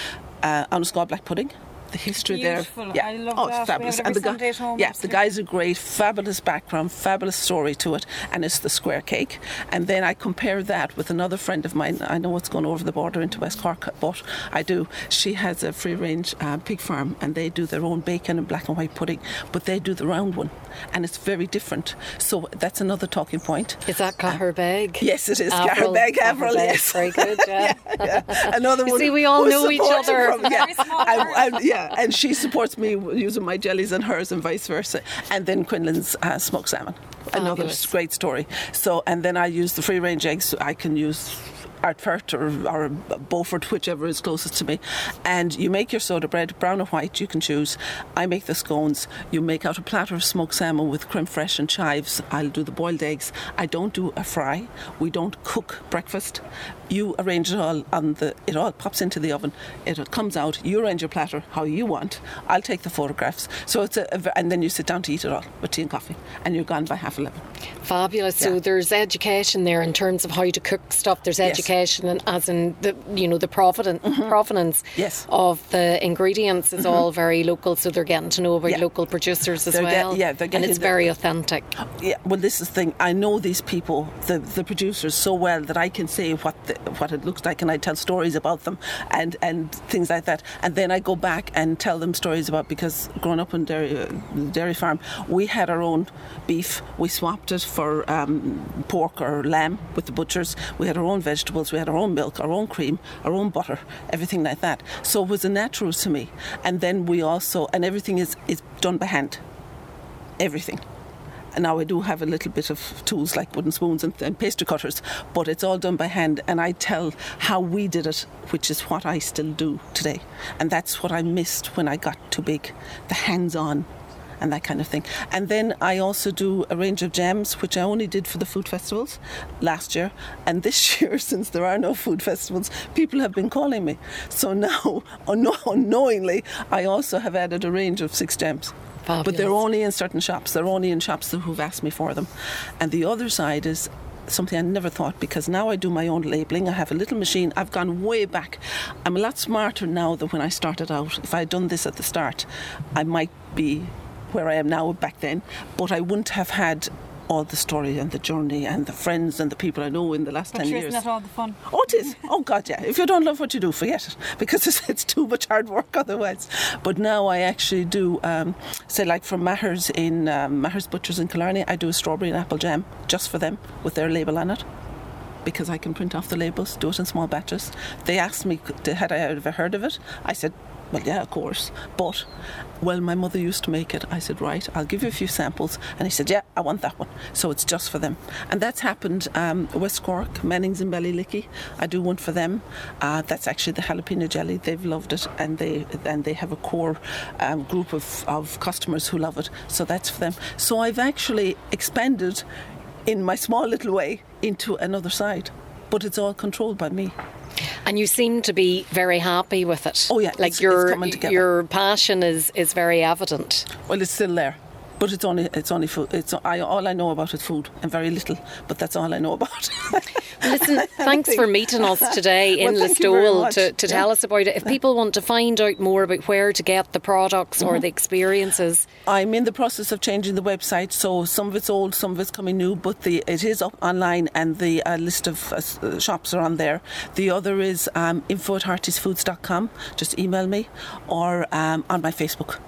uh, 0.43 0.67
Annascaul 0.67 1.07
black 1.09 1.25
pudding 1.25 1.53
the 1.93 1.99
history 1.99 2.37
Beautiful. 2.37 2.87
there. 2.87 2.97
Yeah. 2.97 3.07
I 3.07 3.17
love 3.17 3.35
oh, 3.37 3.49
that. 3.49 3.67
fabulous. 3.67 4.01
and 4.01 4.15
the 4.15 4.21
guy, 4.21 4.77
yeah, 4.79 4.93
the 4.93 5.09
guys 5.09 5.39
are 5.39 5.43
great. 5.43 5.77
Fabulous 5.77 6.41
background, 6.41 6.93
fabulous 6.93 7.37
story 7.37 7.75
to 7.77 7.95
it, 7.95 8.07
and 8.33 8.45
it's 8.45 8.59
the 8.59 8.69
square 8.69 9.01
cake. 9.01 9.39
And 9.71 9.87
then 9.87 10.05
I 10.05 10.15
compare 10.15 10.63
that 10.63 10.97
with 10.97 11.11
another 11.11 11.37
friend 11.37 11.65
of 11.65 11.75
mine. 11.75 11.99
I 12.03 12.19
know 12.19 12.37
it's 12.37 12.49
gone 12.49 12.67
over 12.67 12.85
the 12.85 12.93
border 12.93 13.21
into 13.21 13.41
West 13.41 13.61
Cork, 13.63 13.89
but 14.01 14.23
I 14.53 14.63
do. 14.63 14.89
She 15.09 15.35
has 15.35 15.63
a 15.63 15.73
free 15.73 15.95
range 15.95 16.35
uh, 16.41 16.59
pig 16.59 16.81
farm, 16.81 17.17
and 17.21 17.35
they 17.35 17.49
do 17.49 17.67
their 17.67 17.85
own 17.85 18.01
bacon 18.01 18.39
and 18.39 18.47
black 18.47 18.69
and 18.69 18.77
white 18.77 18.95
pudding, 18.95 19.21
but 19.53 19.65
they 19.65 19.79
do 19.79 19.95
the 19.95 20.07
round 20.07 20.35
one, 20.37 20.51
and 20.93 21.05
it's 21.05 21.19
very 21.19 21.47
different. 21.47 21.95
So 22.19 22.49
that's 22.53 22.81
another 22.81 23.07
talking 23.07 23.41
point. 23.41 23.77
Is 23.89 23.99
that 23.99 24.17
Caherbeg? 24.19 24.97
Uh, 24.97 24.99
yes, 25.03 25.29
it 25.29 25.41
is 25.41 25.53
Caherbeg 25.53 26.19
Avril. 26.19 26.55
Yes, 26.55 26.93
very 26.93 27.11
good. 27.11 27.39
Yeah. 27.47 27.75
yeah, 27.87 28.23
yeah. 28.29 28.51
Another 28.55 28.85
one. 28.85 28.99
See, 28.99 29.11
we 29.11 29.25
all 29.25 29.45
know 29.45 29.71
each 29.71 29.81
other. 29.83 30.33
From, 30.33 30.51
yeah. 30.51 30.67
I, 30.79 31.51
I, 31.53 31.59
yeah, 31.61 31.80
and 31.97 32.15
she 32.15 32.35
supports 32.35 32.77
me 32.79 32.91
using 32.91 33.45
my 33.45 33.57
jellies 33.57 33.93
and 33.93 34.05
hers, 34.05 34.33
and 34.33 34.43
vice 34.43 34.67
versa. 34.67 35.01
And 35.31 35.47
then 35.47 35.65
Quinlan's 35.65 36.17
uh, 36.23 36.39
smoked 36.39 36.69
salmon, 36.69 36.95
another 37.33 37.69
great 37.91 38.13
story. 38.13 38.47
So, 38.73 39.03
and 39.07 39.23
then 39.23 39.37
I 39.37 39.47
use 39.47 39.75
the 39.75 39.83
free 39.83 40.01
range 40.01 40.27
eggs. 40.27 40.55
I 40.61 40.75
can 40.75 40.97
use 40.97 41.37
Ardfert 41.83 42.35
or, 42.35 42.69
or 42.69 42.89
Beaufort, 42.89 43.71
whichever 43.71 44.07
is 44.07 44.21
closest 44.21 44.55
to 44.57 44.65
me. 44.65 44.81
And 45.25 45.57
you 45.57 45.71
make 45.71 45.93
your 45.93 46.01
soda 46.01 46.29
bread, 46.29 46.59
brown 46.59 46.81
or 46.81 46.87
white, 46.87 47.21
you 47.21 47.27
can 47.27 47.41
choose. 47.41 47.79
I 48.17 48.27
make 48.27 48.45
the 48.45 48.55
scones. 48.55 49.09
You 49.31 49.41
make 49.41 49.65
out 49.65 49.79
a 49.79 49.83
platter 49.83 50.15
of 50.15 50.25
smoked 50.25 50.55
salmon 50.55 50.89
with 50.89 51.09
creme 51.09 51.27
fraiche 51.27 51.59
and 51.59 51.69
chives. 51.69 52.23
I'll 52.31 52.49
do 52.49 52.63
the 52.63 52.71
boiled 52.71 53.03
eggs. 53.03 53.33
I 53.57 53.67
don't 53.67 53.95
do 53.95 54.13
a 54.17 54.25
fry. 54.25 54.69
We 54.99 55.11
don't 55.11 55.43
cook 55.45 55.83
breakfast. 55.91 56.41
You 56.91 57.15
arrange 57.19 57.53
it 57.53 57.59
all 57.59 57.85
on 57.93 58.15
the, 58.15 58.35
it 58.47 58.57
all 58.57 58.73
pops 58.73 59.01
into 59.01 59.19
the 59.19 59.33
oven. 59.33 59.53
It 59.87 60.11
comes 60.11 60.37
out. 60.37 60.61
You 60.65 60.81
arrange 60.85 61.01
your 61.03 61.09
platter 61.09 61.43
how 61.53 61.63
you 61.65 61.87
want. 61.87 62.21
I'll 62.49 62.61
take 62.61 62.83
the 62.83 62.91
photographs. 62.91 63.49
So 63.65 63.83
it's 63.83 63.97
a, 63.97 64.07
a 64.13 64.37
and 64.39 64.51
then 64.53 64.61
you 64.61 64.69
sit 64.69 64.87
down 64.87 65.03
to 65.03 65.13
eat 65.13 65.25
it 65.25 65.31
all 65.33 65.45
with 65.63 65.71
tea 65.71 65.83
and 65.83 65.91
coffee. 65.91 66.17
And 66.45 66.55
you're 66.55 66.65
gone 66.65 66.85
by 66.85 66.97
half 66.97 67.19
11. 67.19 67.41
Fabulous. 67.83 68.37
So 68.37 68.61
there's 68.61 68.93
education 68.93 69.65
there 69.65 69.83
in 69.83 69.93
terms 69.93 70.25
of 70.25 70.31
how 70.31 70.51
to 70.51 70.61
cook 70.61 70.93
stuff. 70.93 71.23
There's 71.25 71.39
Yes. 71.39 71.59
education, 71.59 72.09
and 72.09 72.23
as 72.27 72.49
in 72.49 72.77
the 72.83 72.95
you 73.15 73.27
know 73.29 73.39
the 73.39 73.49
provenance, 73.49 74.03
provenance 74.29 74.83
Mm-hmm. 74.83 75.01
Yes. 75.01 75.23
Mm-hmm. 75.23 75.33
of 75.33 75.71
the 75.71 76.05
ingredients 76.05 76.73
is 76.73 76.85
all 76.87 77.13
very 77.13 77.45
local. 77.45 77.77
So 77.77 77.91
they're 77.91 78.05
getting 78.05 78.31
to 78.31 78.43
know 78.43 78.57
about 78.57 78.73
Yeah. 78.73 78.79
local 78.79 79.07
producers 79.07 79.67
as 79.67 79.75
They're 79.75 79.83
get- 79.83 79.93
well. 80.07 80.17
yeah, 80.17 80.33
they're 80.33 80.49
and 80.53 80.65
it's 80.65 80.79
the- 80.79 80.81
very 80.83 81.07
authentic. 81.09 81.65
Yeah, 82.03 82.17
well, 82.25 82.41
this 82.41 82.61
is 82.61 82.69
the 82.69 82.75
thing. 82.75 82.95
I 83.01 83.13
know 83.13 83.39
these 83.39 83.63
people, 83.63 84.09
the 84.27 84.39
the 84.39 84.65
producers, 84.65 85.15
so 85.15 85.35
well 85.35 85.61
that 85.63 85.77
I 85.77 85.89
can 85.89 86.09
say 86.09 86.33
what 86.35 86.55
the, 86.67 86.75
what 86.99 87.13
it 87.13 87.25
looks 87.25 87.45
like, 87.45 87.63
and 87.63 87.71
I 87.71 87.77
tell 87.77 87.97
stories 87.97 88.35
about 88.35 88.65
them, 88.65 88.79
and 89.11 89.37
and 89.43 89.73
things 89.73 90.11
like 90.11 90.25
that. 90.25 90.43
And 90.63 90.75
then 90.75 90.91
I 90.91 90.99
go 90.99 91.17
back 91.17 91.51
and 91.55 91.79
tell 91.79 91.99
them 91.99 92.15
stories 92.15 92.49
about 92.49 92.69
because 92.69 93.09
growing 93.21 93.41
up 93.41 93.55
on 93.55 93.65
dairy 93.65 93.99
uh, 93.99 94.07
dairy 94.53 94.75
farm, 94.75 94.99
we 95.29 95.47
had 95.47 95.71
our 95.71 95.83
own 95.83 96.07
beef. 96.47 96.83
We 96.99 97.09
swapped 97.09 97.53
it 97.53 97.63
for 97.63 98.11
um, 98.11 98.85
pork 98.89 99.21
or 99.21 99.45
lamb 99.45 99.79
with 99.95 100.07
the 100.07 100.13
butchers. 100.13 100.57
We 100.79 100.87
had 100.87 100.97
our 100.97 101.05
own 101.05 101.21
vegetables. 101.21 101.73
We 101.73 101.79
had 101.79 101.89
our 101.89 101.97
own 101.97 102.15
milk, 102.15 102.41
our 102.41 102.51
own 102.51 102.67
cream, 102.67 102.99
our 103.25 103.33
own 103.33 103.51
butter, 103.51 103.79
everything 104.11 104.43
like 104.43 104.61
that. 104.61 104.83
So 105.03 105.23
it 105.23 105.29
was 105.29 105.45
a 105.45 105.49
natural 105.49 105.93
to 105.93 106.11
me. 106.11 106.31
And 106.65 106.81
then 106.81 107.07
we 107.07 107.23
also 107.23 107.69
and 107.73 107.85
everything 107.85 108.19
is 108.19 108.37
is 108.49 108.63
done 108.81 108.99
by 108.99 109.07
hand. 109.07 109.39
Everything. 110.39 110.81
Now 111.59 111.79
I 111.79 111.85
do 111.85 112.01
have 112.01 112.23
a 112.23 112.27
little 112.27 112.53
bit 112.53 112.71
of 112.71 113.03
tools 113.05 113.37
like 113.37 113.55
wooden 113.55 113.73
spoons 113.73 114.05
and, 114.05 114.15
and 114.23 114.39
pastry 114.39 114.67
cutters, 114.67 115.03
but 115.35 115.49
it's 115.49 115.65
all 115.65 115.79
done 115.79 115.97
by 115.97 116.07
hand. 116.07 116.41
And 116.47 116.61
I 116.61 116.73
tell 116.73 117.13
how 117.39 117.61
we 117.61 117.89
did 117.89 118.07
it, 118.07 118.27
which 118.51 118.71
is 118.71 118.83
what 118.83 119.05
I 119.05 119.19
still 119.19 119.53
do 119.53 119.81
today. 119.95 120.21
And 120.59 120.71
that's 120.71 121.03
what 121.03 121.13
I 121.13 121.23
missed 121.23 121.77
when 121.77 121.89
I 121.89 121.97
got 121.97 122.19
too 122.31 122.43
big 122.43 122.73
the 123.09 123.15
hands 123.15 123.57
on 123.57 123.85
and 124.41 124.53
that 124.53 124.65
kind 124.65 124.81
of 124.81 124.89
thing. 124.89 125.05
And 125.31 125.49
then 125.49 125.75
I 125.81 125.99
also 125.99 126.31
do 126.31 126.65
a 126.71 126.77
range 126.77 127.03
of 127.03 127.13
jams, 127.13 127.61
which 127.61 127.77
I 127.77 127.83
only 127.83 128.07
did 128.07 128.27
for 128.27 128.39
the 128.39 128.47
food 128.47 128.69
festivals 128.69 129.19
last 129.61 129.95
year. 129.95 130.11
And 130.47 130.63
this 130.63 131.01
year, 131.01 131.19
since 131.19 131.51
there 131.51 131.67
are 131.67 131.79
no 131.79 131.95
food 131.95 132.23
festivals, 132.23 132.71
people 132.95 133.21
have 133.21 133.33
been 133.33 133.51
calling 133.51 133.85
me. 133.85 133.99
So 134.29 134.53
now, 134.53 135.03
unknowingly, 135.29 136.45
I 136.71 136.85
also 136.85 137.19
have 137.19 137.37
added 137.37 137.65
a 137.65 137.71
range 137.71 138.01
of 138.01 138.15
six 138.15 138.37
jams. 138.37 138.73
But 139.25 139.37
they're 139.37 139.51
only 139.51 139.83
in 139.83 139.93
certain 139.93 140.21
shops. 140.21 140.53
They're 140.53 140.67
only 140.67 140.91
in 140.91 141.01
shops 141.01 141.31
who've 141.33 141.61
asked 141.61 141.83
me 141.83 141.91
for 141.91 142.15
them. 142.15 142.27
And 142.79 142.91
the 142.91 143.05
other 143.05 143.29
side 143.29 143.67
is 143.67 143.91
something 144.27 144.59
I 144.59 144.63
never 144.63 144.89
thought 144.89 145.19
because 145.19 145.49
now 145.49 145.69
I 145.71 145.77
do 145.77 145.91
my 145.91 146.07
own 146.07 146.23
labelling. 146.23 146.69
I 146.69 146.73
have 146.73 146.93
a 146.93 146.95
little 146.95 147.19
machine. 147.19 147.53
I've 147.57 147.73
gone 147.73 148.03
way 148.03 148.25
back. 148.25 148.59
I'm 149.05 149.17
a 149.17 149.21
lot 149.21 149.39
smarter 149.39 149.87
now 149.87 150.15
than 150.15 150.29
when 150.29 150.41
I 150.41 150.49
started 150.49 150.91
out. 150.91 151.19
If 151.19 151.35
I 151.35 151.41
had 151.41 151.49
done 151.49 151.69
this 151.69 151.87
at 151.87 151.97
the 151.97 152.03
start, 152.03 152.47
I 152.95 153.05
might 153.05 153.31
be 153.55 153.87
where 154.33 154.49
I 154.49 154.55
am 154.55 154.69
now 154.69 154.93
back 154.93 155.21
then, 155.21 155.43
but 155.77 155.91
I 155.91 156.01
wouldn't 156.01 156.31
have 156.31 156.51
had 156.51 156.89
all 157.31 157.45
the 157.45 157.57
story 157.57 157.97
and 158.01 158.11
the 158.11 158.19
journey 158.19 158.67
and 158.67 158.87
the 158.87 158.93
friends 158.93 159.39
and 159.39 159.53
the 159.53 159.57
people 159.57 159.85
I 159.85 159.89
know 159.89 160.13
in 160.15 160.25
the 160.25 160.33
last 160.33 160.53
But 160.53 160.63
10 160.63 160.67
sure, 160.69 160.79
years. 160.79 160.89
isn't 160.89 161.05
that 161.05 161.09
all 161.11 161.21
the 161.21 161.29
fun? 161.29 161.55
Oh, 161.73 161.81
it 161.87 161.95
is. 161.95 162.17
Oh, 162.29 162.41
God, 162.41 162.69
yeah. 162.69 162.83
If 162.83 162.99
you 162.99 163.07
don't 163.07 163.25
love 163.25 163.39
what 163.39 163.55
you 163.55 163.61
do, 163.61 163.71
forget 163.71 164.09
it 164.09 164.17
because 164.39 164.67
it's, 164.67 164.89
it's 164.91 165.05
too 165.05 165.29
much 165.29 165.47
hard 165.47 165.69
work 165.69 165.97
otherwise. 165.97 166.49
But 166.83 166.99
now 166.99 167.29
I 167.29 167.39
actually 167.39 167.85
do, 167.85 168.19
um, 168.25 168.57
say, 168.89 169.05
like 169.05 169.23
for 169.23 169.39
Matters 169.39 169.91
in 169.91 170.29
um, 170.29 170.61
Matters 170.61 170.89
Butchers 170.89 171.21
in 171.21 171.29
Killarney, 171.29 171.65
I 171.69 171.77
do 171.77 171.89
a 171.89 171.93
strawberry 171.93 172.31
and 172.31 172.39
apple 172.39 172.59
jam 172.59 172.85
just 173.07 173.29
for 173.31 173.39
them 173.39 173.59
with 173.85 173.95
their 173.95 174.11
label 174.11 174.37
on 174.37 174.51
it. 174.51 174.65
Because 175.45 175.71
I 175.71 175.79
can 175.79 175.95
print 175.95 176.17
off 176.17 176.29
the 176.29 176.37
labels, 176.37 176.77
do 176.77 176.89
it 176.89 176.99
in 176.99 177.07
small 177.07 177.29
batches. 177.29 177.71
They 178.07 178.19
asked 178.19 178.45
me, 178.45 178.61
had 178.85 179.13
I 179.13 179.19
ever 179.19 179.53
heard 179.53 179.75
of 179.77 179.85
it? 179.85 180.01
I 180.25 180.33
said, 180.33 180.53
well, 180.93 181.03
yeah, 181.03 181.23
of 181.23 181.31
course. 181.31 181.71
But, 181.97 182.25
well, 182.83 183.01
my 183.01 183.15
mother 183.15 183.39
used 183.39 183.65
to 183.65 183.71
make 183.71 183.95
it. 183.95 184.05
I 184.11 184.19
said, 184.19 184.41
right, 184.41 184.69
I'll 184.75 184.85
give 184.85 185.03
you 185.03 185.09
a 185.09 185.13
few 185.13 185.27
samples. 185.27 185.79
And 185.99 186.07
he 186.07 186.11
said, 186.11 186.31
yeah, 186.31 186.43
I 186.57 186.61
want 186.61 186.83
that 186.83 186.99
one. 186.99 187.09
So 187.33 187.51
it's 187.51 187.65
just 187.65 187.91
for 187.91 187.99
them. 187.99 188.17
And 188.51 188.61
that's 188.61 188.81
happened 188.81 189.29
um, 189.35 189.69
West 189.75 190.03
Cork, 190.03 190.43
Mannings 190.43 190.81
and 190.81 190.93
Ballylickey. 190.93 191.47
I 191.79 191.87
do 191.87 192.03
one 192.03 192.17
for 192.17 192.33
them. 192.33 192.63
Uh, 193.01 193.23
that's 193.23 193.47
actually 193.47 193.75
the 193.75 193.83
jalapeno 193.83 194.29
jelly. 194.29 194.57
They've 194.57 194.85
loved 194.85 195.13
it, 195.13 195.27
and 195.39 195.59
they 195.59 195.87
and 196.05 196.25
they 196.25 196.33
have 196.33 196.53
a 196.53 196.57
core 196.57 196.99
um, 197.39 197.65
group 197.65 197.93
of, 197.93 198.25
of 198.27 198.59
customers 198.61 199.09
who 199.09 199.19
love 199.19 199.39
it. 199.39 199.51
So 199.69 199.85
that's 199.85 200.11
for 200.11 200.21
them. 200.21 200.35
So 200.57 200.79
I've 200.81 200.99
actually 200.99 201.57
expanded 201.73 202.43
in 203.07 203.23
my 203.23 203.35
small 203.35 203.67
little 203.67 203.93
way 203.93 204.23
into 204.43 204.77
another 204.77 205.11
side. 205.11 205.51
But 205.91 206.05
it's 206.05 206.19
all 206.19 206.35
controlled 206.35 206.79
by 206.79 206.91
me. 206.91 207.13
And 207.87 207.99
you 207.99 208.07
seem 208.07 208.43
to 208.43 208.53
be 208.53 208.87
very 208.91 209.19
happy 209.19 209.65
with 209.65 209.87
it. 209.87 210.09
Oh, 210.11 210.19
yeah, 210.21 210.29
like 210.39 210.39
it's- 210.39 210.51
it's 210.53 210.61
your 210.61 210.91
coming 210.91 211.11
together. 211.11 211.33
your 211.33 211.65
passion 211.65 212.23
is 212.23 212.51
is 212.55 212.73
very 212.73 213.03
evident. 213.03 213.65
Well, 213.89 214.01
it's 214.03 214.13
still 214.13 214.35
there, 214.35 214.57
but 215.01 215.13
it's 215.13 215.25
only 215.25 215.49
it's 215.55 215.73
only 215.73 215.87
food. 215.89 216.15
It's 216.15 216.33
I, 216.45 216.61
all 216.61 216.87
I 216.87 216.93
know 216.93 217.11
about 217.11 217.35
is 217.35 217.43
food 217.43 217.69
and 217.83 217.91
very 217.91 218.11
little, 218.11 218.39
but 218.69 218.79
that's 218.79 218.95
all 218.95 219.13
I 219.13 219.19
know 219.19 219.33
about. 219.33 219.69
Listen, 220.43 220.87
thanks 220.97 221.35
for 221.35 221.47
meeting 221.47 221.83
us 221.85 221.99
today 222.15 222.59
in 222.61 222.75
Well, 222.75 222.87
thank 222.87 222.99
you 223.01 223.11
very 223.13 223.25
Listowel 223.27 223.51
to, 223.55 223.73
to 223.73 223.87
Yeah. 223.87 223.93
tell 223.93 224.11
us 224.11 224.23
about 224.25 224.43
it. 224.43 224.57
If 224.57 224.65
people 224.65 224.95
want 224.95 225.15
to 225.15 225.23
find 225.23 225.61
out 225.61 225.81
more 225.81 226.03
about 226.05 226.29
where 226.29 226.53
to 226.53 226.63
get 226.63 226.93
the 226.93 227.01
products 227.01 227.59
Mm-hmm. 227.63 227.75
or 227.75 227.81
the 227.81 227.89
experiences, 227.89 228.87
I'm 229.09 229.35
in 229.35 229.45
the 229.45 229.53
process 229.53 229.91
of 229.93 230.01
changing 230.01 230.35
the 230.37 230.43
website, 230.43 230.93
so 230.93 231.25
some 231.25 231.49
of 231.49 231.57
it's 231.57 231.71
old, 231.71 231.95
some 231.95 232.13
of 232.13 232.21
it's 232.21 232.31
coming 232.31 232.57
new, 232.59 232.77
but 232.77 233.03
the 233.03 233.25
it 233.27 233.43
is 233.43 233.63
up 233.63 233.77
online 233.83 234.29
and 234.35 234.59
the 234.59 234.83
uh, 234.85 234.97
list 234.99 235.27
of 235.27 235.53
uh, 235.53 235.57
uh, 235.87 235.99
shops 235.99 236.35
are 236.35 236.43
on 236.43 236.57
there. 236.57 236.81
The 237.15 237.31
other 237.31 237.61
is 237.61 237.89
um, 237.95 238.23
info 238.29 238.57
at 238.57 238.63
heartiesfoods.com. 238.63 239.71
Just 239.97 240.19
email 240.19 240.47
me 240.47 240.69
or 241.09 241.47
um, 241.53 241.85
on 241.89 242.03
my 242.03 242.11
Facebook. 242.13 242.59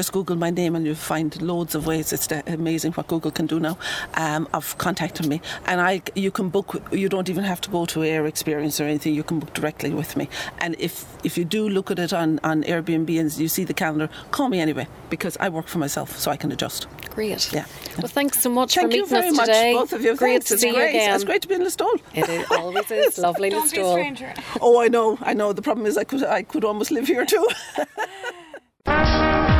Just 0.00 0.12
Google 0.12 0.36
my 0.36 0.48
name 0.48 0.74
and 0.76 0.86
you'll 0.86 0.94
find 0.94 1.30
loads 1.42 1.74
of 1.74 1.86
ways. 1.86 2.10
It's 2.10 2.26
amazing 2.46 2.92
what 2.92 3.06
Google 3.06 3.30
can 3.30 3.44
do 3.46 3.60
now 3.60 3.76
um, 4.14 4.48
of 4.54 4.78
contacting 4.78 5.28
me. 5.28 5.42
And 5.66 5.78
I, 5.78 6.00
you 6.14 6.30
can 6.30 6.48
book. 6.48 6.82
You 6.90 7.10
don't 7.10 7.28
even 7.28 7.44
have 7.44 7.60
to 7.60 7.68
go 7.70 7.84
to 7.84 8.02
Air 8.02 8.24
Experience 8.24 8.80
or 8.80 8.84
anything. 8.84 9.14
You 9.14 9.22
can 9.22 9.40
book 9.40 9.52
directly 9.52 9.90
with 9.90 10.16
me. 10.16 10.30
And 10.60 10.74
if 10.78 11.04
if 11.22 11.36
you 11.36 11.44
do 11.44 11.68
look 11.68 11.90
at 11.90 11.98
it 11.98 12.14
on 12.14 12.40
on 12.42 12.62
Airbnb 12.62 13.20
and 13.20 13.36
you 13.36 13.48
see 13.48 13.64
the 13.64 13.74
calendar, 13.74 14.08
call 14.30 14.48
me 14.48 14.58
anyway 14.58 14.86
because 15.10 15.36
I 15.38 15.50
work 15.50 15.66
for 15.68 15.76
myself, 15.76 16.16
so 16.18 16.30
I 16.30 16.36
can 16.38 16.50
adjust. 16.50 16.86
great. 17.14 17.52
Yeah. 17.52 17.66
Well, 17.98 18.08
thanks 18.08 18.40
so 18.40 18.48
much 18.48 18.76
Thank 18.76 18.92
for 18.92 18.96
you 18.96 19.06
very 19.06 19.28
us 19.28 19.36
much, 19.36 19.46
today. 19.48 19.74
both 19.74 19.92
of 19.92 20.00
you. 20.02 20.16
Great 20.16 20.44
Thanks. 20.44 20.48
to 20.48 20.54
it's 20.54 20.62
see 20.62 20.72
great. 20.72 20.94
you 20.94 21.00
again. 21.00 21.14
It's 21.14 21.24
great 21.24 21.42
to 21.42 21.48
be 21.48 21.56
in 21.56 21.62
Listowel. 21.62 22.00
It 22.14 22.26
is, 22.26 22.46
always 22.50 22.90
is 22.90 23.18
lovely 23.26 23.50
Don't 23.50 23.70
be 23.70 23.76
a 23.76 23.84
Listowel. 23.84 23.92
stranger. 23.92 24.32
Oh, 24.62 24.80
I 24.80 24.88
know, 24.88 25.18
I 25.20 25.34
know. 25.34 25.52
The 25.52 25.60
problem 25.60 25.84
is, 25.84 25.98
I 25.98 26.04
could, 26.04 26.24
I 26.24 26.42
could 26.42 26.64
almost 26.64 26.90
live 26.90 27.06
here 27.06 27.26
too. 27.26 27.46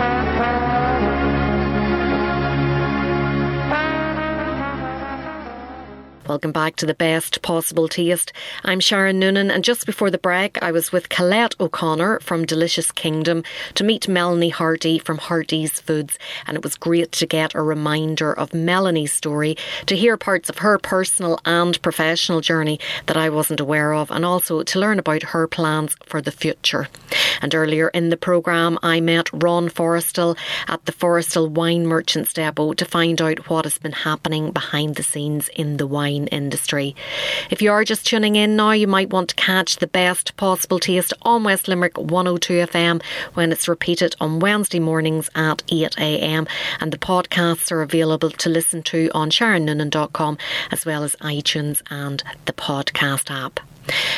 Welcome 6.31 6.53
back 6.53 6.77
to 6.77 6.85
the 6.85 6.93
best 6.93 7.41
possible 7.41 7.89
taste. 7.89 8.31
I'm 8.63 8.79
Sharon 8.79 9.19
Noonan, 9.19 9.51
and 9.51 9.65
just 9.65 9.85
before 9.85 10.09
the 10.09 10.17
break, 10.17 10.63
I 10.63 10.71
was 10.71 10.89
with 10.89 11.09
Colette 11.09 11.55
O'Connor 11.59 12.21
from 12.21 12.45
Delicious 12.45 12.89
Kingdom 12.89 13.43
to 13.73 13.83
meet 13.83 14.07
Melanie 14.07 14.47
Hardy 14.47 14.97
from 14.97 15.17
Hardy's 15.17 15.81
Foods, 15.81 16.17
and 16.47 16.55
it 16.55 16.63
was 16.63 16.77
great 16.77 17.11
to 17.11 17.25
get 17.25 17.53
a 17.53 17.61
reminder 17.61 18.31
of 18.31 18.53
Melanie's 18.53 19.11
story, 19.11 19.57
to 19.87 19.97
hear 19.97 20.15
parts 20.15 20.47
of 20.47 20.59
her 20.59 20.77
personal 20.77 21.37
and 21.43 21.81
professional 21.81 22.39
journey 22.39 22.79
that 23.07 23.17
I 23.17 23.27
wasn't 23.29 23.59
aware 23.59 23.93
of, 23.93 24.09
and 24.09 24.23
also 24.23 24.63
to 24.63 24.79
learn 24.79 24.99
about 24.99 25.23
her 25.23 25.49
plans 25.49 25.97
for 26.05 26.21
the 26.21 26.31
future. 26.31 26.87
And 27.41 27.53
earlier 27.53 27.89
in 27.89 28.07
the 28.07 28.15
programme, 28.15 28.79
I 28.81 29.01
met 29.01 29.29
Ron 29.33 29.67
Forrestal 29.67 30.37
at 30.69 30.85
the 30.85 30.93
Forrestal 30.93 31.49
Wine 31.49 31.85
Merchants 31.85 32.31
Depot 32.31 32.71
to 32.71 32.85
find 32.85 33.21
out 33.21 33.49
what 33.49 33.65
has 33.65 33.77
been 33.77 33.91
happening 33.91 34.51
behind 34.51 34.95
the 34.95 35.03
scenes 35.03 35.49
in 35.49 35.75
the 35.75 35.87
wine 35.87 36.20
industry. 36.27 36.95
If 37.49 37.61
you 37.61 37.71
are 37.71 37.83
just 37.83 38.05
tuning 38.05 38.35
in 38.35 38.55
now, 38.55 38.71
you 38.71 38.87
might 38.87 39.09
want 39.09 39.29
to 39.29 39.35
catch 39.35 39.77
the 39.77 39.87
best 39.87 40.35
possible 40.37 40.79
taste 40.79 41.13
on 41.23 41.43
West 41.43 41.67
Limerick 41.67 41.97
102 41.97 42.53
FM 42.67 43.01
when 43.33 43.51
it's 43.51 43.67
repeated 43.67 44.15
on 44.19 44.39
Wednesday 44.39 44.79
mornings 44.79 45.29
at 45.35 45.63
8am. 45.67 46.47
And 46.79 46.91
the 46.91 46.97
podcasts 46.97 47.71
are 47.71 47.81
available 47.81 48.29
to 48.29 48.49
listen 48.49 48.83
to 48.83 49.09
on 49.13 49.29
SharonNoonan.com 49.29 50.37
as 50.71 50.85
well 50.85 51.03
as 51.03 51.15
iTunes 51.17 51.81
and 51.89 52.23
the 52.45 52.53
podcast 52.53 53.31
app. 53.31 53.59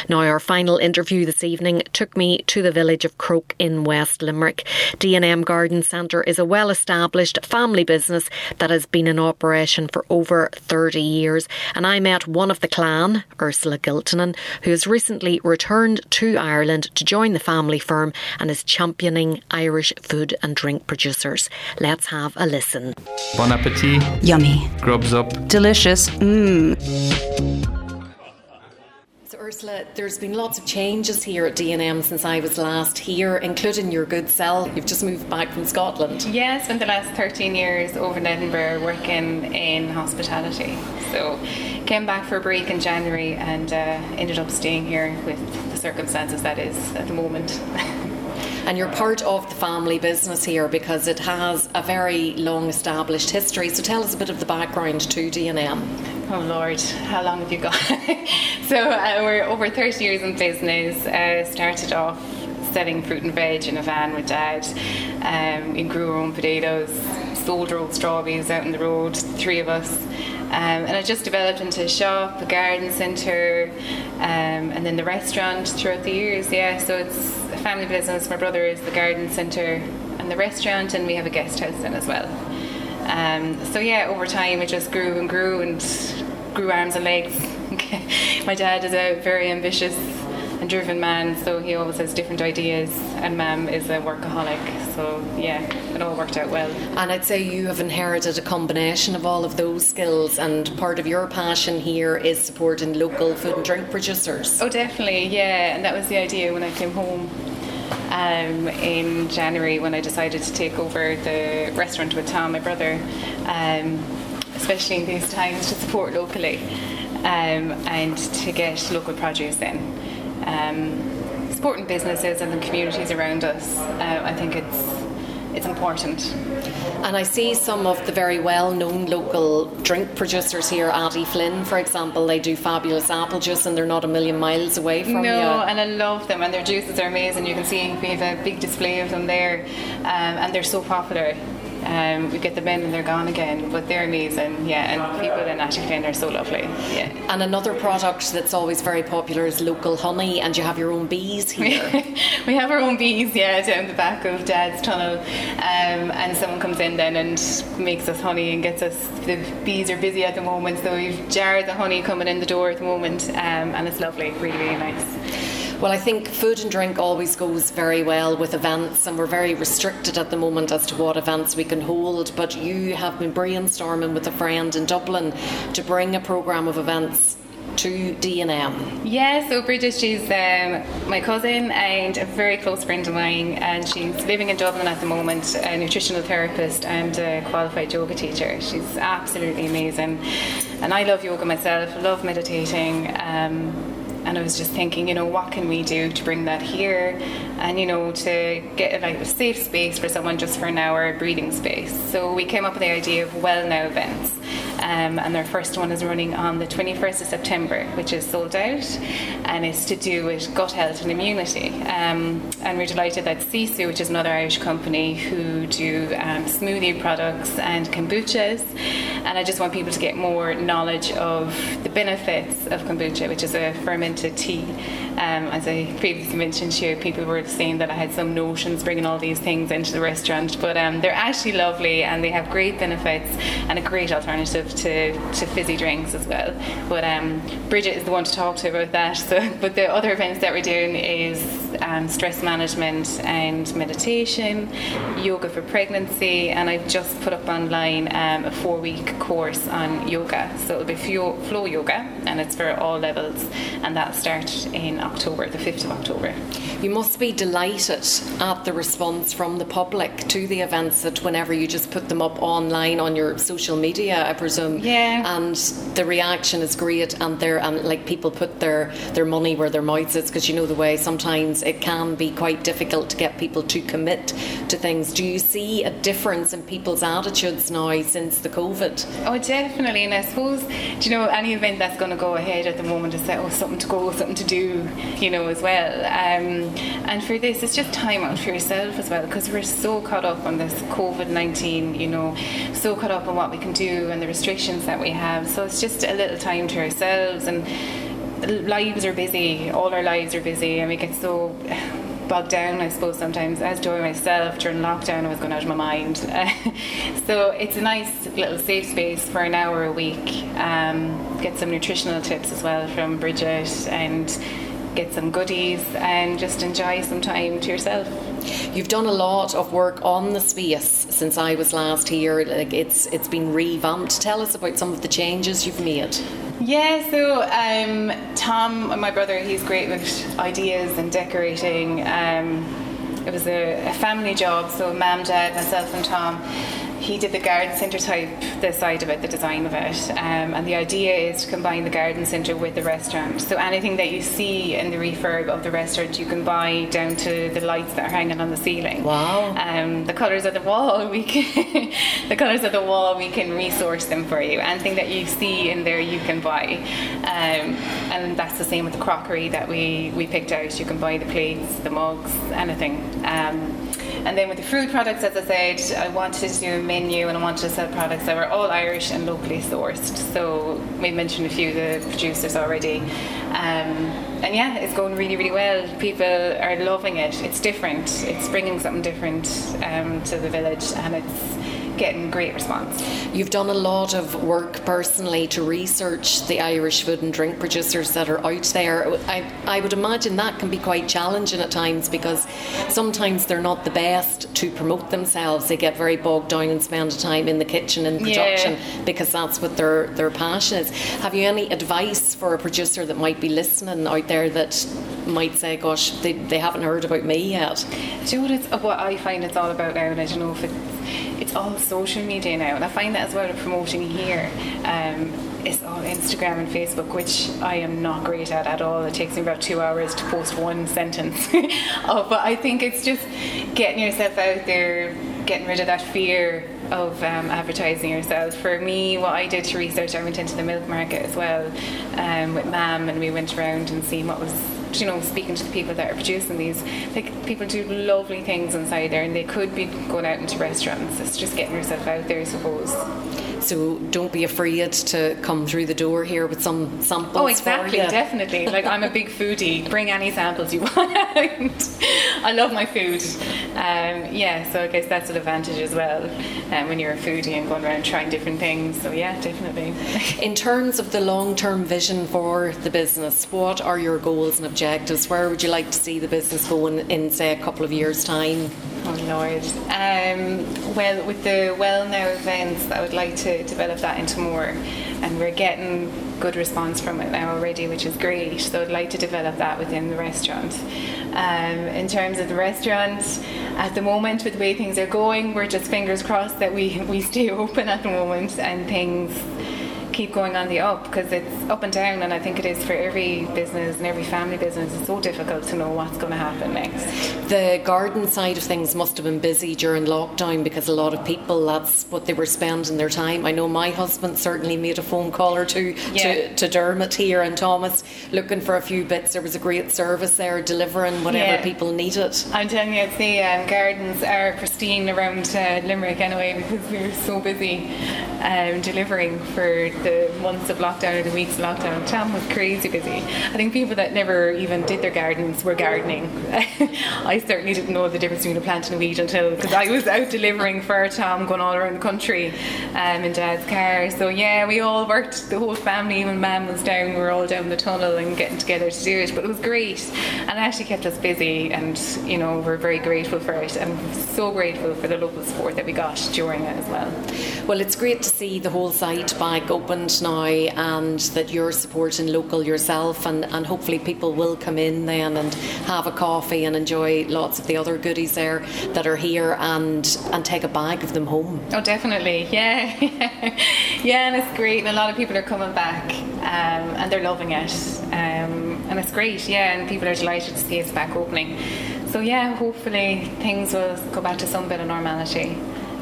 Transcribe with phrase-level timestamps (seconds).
[0.09, 4.21] Now, our final interview this evening took me to the village of Croagh in West
[4.21, 4.67] Limerick.
[4.99, 10.49] D&M Garden Centre is a well-established family business that has been in operation for over
[10.53, 11.47] 30 years.
[11.75, 16.93] And I met one of the clan, Ursula Giltenane, who has recently returned to Ireland
[16.95, 21.49] to join the family firm and is championing Irish food and drink producers.
[21.79, 22.93] Let's have a listen.
[23.37, 24.03] Bon appetit.
[24.23, 24.69] Yummy.
[24.81, 25.47] Grubs up.
[25.47, 26.09] Delicious.
[26.09, 27.82] Mmm.
[29.43, 33.91] Ursula, there's been lots of changes here at D&M since I was last here, including
[33.91, 34.73] your good self.
[34.73, 36.23] You've just moved back from Scotland.
[36.23, 40.77] Yeah, spent the last 13 years over in Edinburgh working in hospitality.
[41.11, 41.37] So
[41.85, 43.75] came back for a break in January and uh,
[44.15, 47.59] ended up staying here with the circumstances that is at the moment.
[48.65, 53.29] and you're part of the family business here because it has a very long established
[53.29, 53.69] history.
[53.69, 56.31] So tell us a bit of the background to D&M.
[56.31, 57.75] Oh Lord, how long have you got?
[58.67, 61.05] so uh, we're over 30 years in business.
[61.05, 62.19] Uh, started off
[62.71, 64.65] selling fruit and veg in a van with dad.
[65.21, 66.89] Um, we grew our own potatoes,
[67.45, 69.97] sold our old strawberries out on the road, three of us.
[70.53, 73.71] Um, and it just developed into a shop, a garden centre,
[74.17, 76.51] um, and then the restaurant throughout the years.
[76.51, 77.17] Yeah, so it's
[77.51, 78.29] a family business.
[78.29, 79.81] My brother is the garden centre
[80.19, 82.27] and the restaurant, and we have a guest house then as well.
[83.09, 85.83] Um, so yeah, over time it just grew and grew and
[86.53, 87.35] grew arms and legs.
[88.45, 89.95] My dad is a very ambitious
[90.61, 94.93] and driven man, so he always has different ideas, and Mam is a workaholic.
[94.93, 96.69] So yeah, it all worked out well.
[96.97, 100.99] And I'd say you have inherited a combination of all of those skills, and part
[100.99, 104.61] of your passion here is supporting local food and drink producers.
[104.61, 107.29] Oh, definitely, yeah, and that was the idea when I came home
[108.09, 112.99] um, in January when I decided to take over the restaurant with Tom, my brother,
[113.45, 114.03] um,
[114.55, 116.57] especially in these times to support locally
[117.23, 119.77] um, and to get local produce in.
[120.45, 125.02] Um, supporting businesses and the communities around us, uh, I think it's
[125.55, 126.33] it's important.
[127.03, 131.77] And I see some of the very well known local drink producers here, Attyflin, for
[131.77, 135.19] example, they do fabulous apple juice and they're not a million miles away from no,
[135.21, 135.25] you.
[135.25, 137.45] No, and I love them, and their juices are amazing.
[137.45, 139.65] You can see we have a big display of them there,
[139.99, 140.05] um,
[140.41, 141.35] and they're so popular.
[141.85, 144.91] Um, we get them in and they're gone again, but they're amazing, yeah.
[144.91, 146.61] And people in Ashkelon are so lovely,
[146.95, 147.11] yeah.
[147.29, 151.07] And another product that's always very popular is local honey, and you have your own
[151.07, 152.03] bees here.
[152.47, 156.59] we have our own bees, yeah, down the back of Dad's tunnel, um, and someone
[156.59, 157.41] comes in then and
[157.77, 159.07] makes us honey and gets us.
[159.25, 162.45] The bees are busy at the moment, so we've jars of honey coming in the
[162.45, 165.52] door at the moment, um, and it's lovely, really, really nice.
[165.83, 169.53] Well, I think food and drink always goes very well with events, and we're very
[169.53, 172.31] restricted at the moment as to what events we can hold.
[172.37, 175.33] But you have been brainstorming with a friend in Dublin
[175.73, 177.35] to bring a programme of events
[177.75, 179.01] to D&M.
[179.03, 183.85] Yeah, so Bridget, she's um, my cousin and a very close friend of mine, and
[183.85, 188.61] she's living in Dublin at the moment, a nutritional therapist and a qualified yoga teacher.
[188.61, 190.19] She's absolutely amazing,
[190.79, 193.13] and I love yoga myself, love meditating.
[193.19, 193.92] Um,
[194.25, 197.19] and I was just thinking, you know, what can we do to bring that here,
[197.59, 201.17] and you know, to get like a safe space for someone just for an hour,
[201.17, 201.93] breathing space.
[202.11, 204.31] So we came up with the idea of Well Now events,
[204.83, 208.53] um, and their first one is running on the 21st of September, which is sold
[208.53, 208.85] out,
[209.45, 211.69] and it's to do with gut health and immunity.
[211.83, 216.99] Um, and we're delighted that Sisu, which is another Irish company who do um, smoothie
[216.99, 218.61] products and kombuchas,
[219.23, 223.41] and I just want people to get more knowledge of the benefits of kombucha, which
[223.43, 224.65] is a fermented tea.
[225.13, 228.83] Um, as I previously mentioned to you, people were saying that I had some notions
[228.83, 232.49] bringing all these things into the restaurant, but um, they're actually lovely and they have
[232.49, 233.29] great benefits
[233.69, 236.53] and a great alternative to, to fizzy drinks as well.
[236.89, 239.13] But um, Bridget is the one to talk to about that.
[239.23, 244.69] So, but the other events that we're doing is um, stress management and meditation,
[245.17, 250.07] yoga for pregnancy, and I've just put up online um, a four week course on
[250.07, 250.55] yoga.
[250.65, 253.45] So it'll be flow yoga and it's for all levels,
[253.83, 256.33] and that starts in October, the 5th of October.
[256.81, 258.05] You must be delighted
[258.39, 262.21] at the response from the public to the events that whenever you just put them
[262.21, 264.79] up online on your social media, I presume.
[264.79, 265.37] Yeah.
[265.37, 265.55] And
[265.95, 269.81] the reaction is great, and they're and like people put their their money where their
[269.81, 273.37] mouths is because you know the way sometimes it can be quite difficult to get
[273.37, 274.27] people to commit
[274.69, 275.13] to things.
[275.13, 279.25] Do you see a difference in people's attitudes now since the COVID?
[279.25, 280.03] Oh, definitely.
[280.03, 282.83] And I suppose, do you know, any event that's going to go ahead at the
[282.83, 284.87] moment is that oh, something to go, something to do,
[285.17, 285.93] you know, as well.
[286.05, 286.75] Um,
[287.09, 290.25] and for this, it's just time out for yourself as well, because we're so caught
[290.25, 292.35] up on this COVID 19, you know,
[292.73, 295.47] so caught up on what we can do and the restrictions that we have.
[295.47, 297.65] So it's just a little time to ourselves, and
[298.47, 301.55] lives are busy, all our lives are busy, and we get so
[302.27, 303.61] bogged down, I suppose, sometimes.
[303.61, 306.17] As do I myself during lockdown, I was going out of my mind.
[307.27, 310.43] so it's a nice little safe space for an hour a week.
[310.55, 314.27] Um, get some nutritional tips as well from Bridget and
[314.95, 318.07] get some goodies and just enjoy some time to yourself.
[318.73, 322.43] You've done a lot of work on the space since I was last here.
[322.43, 324.21] Like it's it's been revamped.
[324.21, 326.17] Tell us about some of the changes you've made.
[326.59, 332.01] Yeah, so um, Tom, my brother, he's great with ideas and decorating.
[332.07, 332.63] Um,
[333.25, 336.41] it was a, a family job, so mum, dad, myself, and Tom
[337.03, 338.29] he did the garden centre type,
[338.61, 340.09] the side of it, the design of it.
[340.11, 343.41] Um, and the idea is to combine the garden centre with the restaurant.
[343.41, 347.17] So anything that you see in the refurb of the restaurant, you can buy down
[347.17, 349.03] to the lights that are hanging on the ceiling.
[349.03, 349.53] Wow.
[349.57, 351.91] Um, the colours of the wall, we can
[352.29, 354.59] the colours of the wall, we can resource them for you.
[354.59, 356.77] Anything that you see in there, you can buy.
[357.17, 357.75] Um,
[358.13, 360.79] and that's the same with the crockery that we, we picked out.
[360.79, 362.95] You can buy the plates, the mugs, anything.
[363.25, 363.91] Um,
[364.25, 367.27] and then with the food products, as I said, I wanted to do a menu
[367.27, 370.15] and I wanted to sell products that were all Irish and locally sourced.
[370.33, 372.99] So we mentioned a few of the producers already.
[372.99, 373.97] Um,
[374.43, 375.87] and yeah, it's going really, really well.
[375.99, 377.41] People are loving it.
[377.43, 378.23] It's different.
[378.23, 379.47] It's bringing something different
[379.83, 381.62] um, to the village, and it's
[381.97, 383.01] getting great response.
[383.33, 388.11] You've done a lot of work personally to research the Irish food and drink producers
[388.13, 389.07] that are out there.
[389.27, 392.47] I, I would imagine that can be quite challenging at times because
[392.89, 395.67] sometimes they're not the best to promote themselves.
[395.67, 399.03] They get very bogged down and spend time in the kitchen and production yeah.
[399.03, 400.89] because that's what their, their passion is.
[401.21, 404.87] Have you any advice for a producer that might be listening out there that
[405.27, 407.85] might say, gosh, they, they haven't heard about me yet?
[408.25, 410.05] Do you know what, it's, what I find it's all about now?
[410.05, 410.92] And I don't know if it's
[411.39, 414.49] it's all social media now, and I find that as well promoting here.
[414.85, 415.33] Um,
[415.65, 419.03] it's all Instagram and Facebook, which I am not great at at all.
[419.03, 421.47] It takes me about two hours to post one sentence.
[422.05, 423.25] oh, but I think it's just
[423.73, 428.55] getting yourself out there, getting rid of that fear of um, advertising yourself.
[428.55, 431.65] For me, what I did to research, I went into the milk market as well
[432.17, 434.51] um, with Mam, and we went around and seen what was
[434.99, 436.83] you know, speaking to the people that are producing these,
[437.15, 441.19] like people do lovely things inside there, and they could be going out into restaurants.
[441.19, 442.93] It's just getting yourself out there, I suppose.
[443.63, 447.37] So don't be afraid to come through the door here with some samples.
[447.37, 448.67] Oh, exactly, definitely.
[448.67, 449.89] Like I'm a big foodie.
[449.89, 450.93] Bring any samples you want.
[450.95, 453.23] I love my food.
[453.73, 456.23] Um, yeah, so I guess that's an advantage as well
[456.73, 459.01] um, when you're a foodie and going around trying different things.
[459.01, 459.93] So yeah, definitely.
[460.45, 465.29] In terms of the long-term vision for the business, what are your goals and objectives?
[465.29, 468.23] Where would you like to see the business going in, say, a couple of years'
[468.23, 468.69] time?
[469.05, 469.63] Oh Lord.
[469.89, 474.63] Um, well, with the Well Now events, I would like to develop that into more,
[475.21, 478.61] and we're getting good response from it now already, which is great.
[478.61, 480.73] So I'd like to develop that within the restaurant.
[481.33, 483.21] Um, in terms of the restaurant,
[483.75, 487.01] at the moment, with the way things are going, we're just fingers crossed that we
[487.09, 489.37] we stay open at the moment and things
[490.13, 492.83] keep going on the up because it's up and down, and I think it is
[492.83, 494.93] for every business and every family business.
[494.93, 497.03] It's so difficult to know what's going to happen next.
[497.49, 501.25] The garden side of things must have been busy during lockdown because a lot of
[501.25, 503.45] people that's what they were spending their time.
[503.45, 506.23] I know my husband certainly made a phone call or two yeah.
[506.23, 509.33] to, to Dermot here and Thomas looking for a few bits.
[509.33, 511.63] There was a great service there delivering whatever yeah.
[511.63, 512.35] people needed.
[512.53, 517.13] I'm telling you, the um, gardens are pristine around uh, Limerick anyway because we are
[517.13, 517.89] so busy
[518.41, 522.89] um, delivering for the months of lockdown or the weeks of lockdown, Tam was crazy
[522.89, 523.11] busy.
[523.11, 526.29] I think people that never even did their gardens were gardening.
[527.25, 529.89] I certainly didn't know the difference between a plant and a weed until because I
[529.89, 532.49] was out delivering for Tom, going all around the country
[532.93, 534.09] um, in Dad's car.
[534.11, 537.47] So yeah, we all worked, the whole family, even Mam was down, we were all
[537.47, 539.33] down the tunnel and getting together to do it.
[539.33, 542.99] But it was great and it actually kept us busy and you know, we're very
[542.99, 546.77] grateful for it and so grateful for the local support that we got during it
[546.77, 547.65] as well.
[547.67, 552.63] Well, it's great to see the whole site back now and that you're supporting local
[552.63, 555.53] yourself and, and hopefully people will come in then and
[555.85, 558.59] have a coffee and enjoy lots of the other goodies there
[558.93, 561.59] that are here and and take a bag of them home.
[561.73, 562.99] Oh definitely, yeah.
[564.03, 567.23] yeah, and it's great and a lot of people are coming back um, and they're
[567.23, 567.73] loving it.
[568.05, 571.57] Um, and it's great, yeah, and people are delighted to see us back opening.
[572.07, 575.57] So yeah, hopefully things will go back to some bit of normality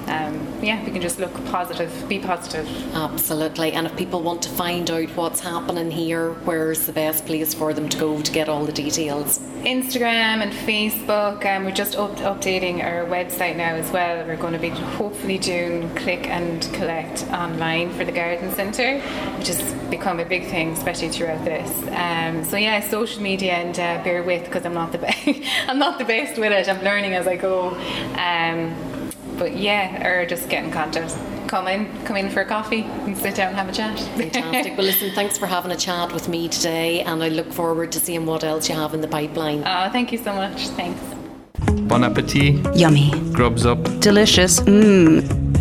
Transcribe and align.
um, 0.08 0.51
yeah, 0.62 0.84
we 0.86 0.92
can 0.92 1.02
just 1.02 1.20
look 1.20 1.34
positive, 1.46 2.08
be 2.08 2.20
positive. 2.20 2.68
Absolutely. 2.94 3.74
And 3.74 3.88
if 3.88 3.96
people 3.98 4.22
want 4.22 4.42
to 4.44 4.50
find 4.50 4.90
out 4.90 5.10
what's 5.16 5.40
happening 5.40 5.92
here, 5.92 6.34
where's 6.46 6.86
the 6.86 6.94
best 6.94 7.26
place 7.26 7.54
for 7.54 7.74
them 7.74 7.90
to 7.90 7.98
go 7.98 8.22
to 8.22 8.32
get 8.32 8.48
all 8.48 8.66
the 8.66 8.72
details? 8.72 9.40
Instagram 9.64 10.42
and 10.42 10.52
Facebook. 10.52 11.46
Um, 11.46 11.66
we're 11.66 11.72
just 11.72 11.96
up- 11.96 12.18
updating 12.18 12.84
our 12.84 13.06
website 13.06 13.58
now 13.58 13.76
as 13.76 13.92
well. 13.92 14.26
We're 14.26 14.36
going 14.36 14.54
to 14.54 14.60
be 14.60 14.70
hopefully 14.70 15.38
doing 15.38 15.94
click 15.96 16.28
and 16.28 16.62
collect 16.74 17.24
online 17.28 17.92
for 17.92 18.04
the 18.04 18.12
garden 18.12 18.52
centre, 18.54 19.00
which 19.38 19.48
has 19.48 19.74
become 19.90 20.20
a 20.20 20.26
big 20.26 20.46
thing, 20.46 20.72
especially 20.72 21.10
throughout 21.10 21.46
this. 21.46 21.70
Um, 21.90 22.44
so 22.44 22.58
yeah, 22.58 22.80
social 22.82 23.22
media 23.22 23.54
and 23.54 23.78
uh, 23.78 24.04
bear 24.04 24.24
with 24.24 24.46
because 24.46 24.66
I'm 24.66 24.74
not 24.74 24.92
the 24.92 24.98
best. 24.98 25.28
I'm 25.68 25.80
not 25.80 26.00
the 26.00 26.06
best 26.06 26.40
with 26.40 26.52
it. 26.52 26.68
I'm 26.68 26.84
learning 26.84 27.14
as 27.14 27.28
I 27.28 27.36
go. 27.36 27.70
Um, 28.18 28.91
but 29.42 29.58
yeah, 29.58 30.08
or 30.08 30.24
just 30.28 30.50
get 30.50 30.64
in 30.64 30.70
contact. 30.70 31.18
Come 31.48 31.68
in, 31.68 31.90
come 32.06 32.16
in 32.16 32.30
for 32.30 32.42
a 32.42 32.46
coffee 32.46 32.84
and 32.84 33.18
sit 33.18 33.34
down 33.34 33.48
and 33.48 33.56
have 33.58 33.70
a 33.70 33.72
chat. 33.72 33.98
Fantastic. 34.00 34.78
well, 34.78 34.86
listen, 34.86 35.12
thanks 35.16 35.36
for 35.36 35.48
having 35.48 35.72
a 35.72 35.76
chat 35.76 36.14
with 36.14 36.30
me 36.30 36.48
today, 36.48 37.02
and 37.02 37.24
I 37.24 37.30
look 37.30 37.52
forward 37.52 37.92
to 37.94 38.00
seeing 38.00 38.28
what 38.28 38.44
else 38.44 38.70
you 38.70 38.76
have 38.76 38.94
in 38.94 39.02
the 39.02 39.08
pipeline. 39.08 39.64
Oh, 39.66 39.90
thank 39.92 40.12
you 40.12 40.20
so 40.20 40.32
much. 40.32 40.68
Thanks. 40.80 41.02
Bon 41.90 42.04
appetit. 42.04 42.76
Yummy. 42.76 43.10
Grubs 43.34 43.66
up. 43.66 43.84
Delicious. 44.00 44.60
Mmm 44.60 45.61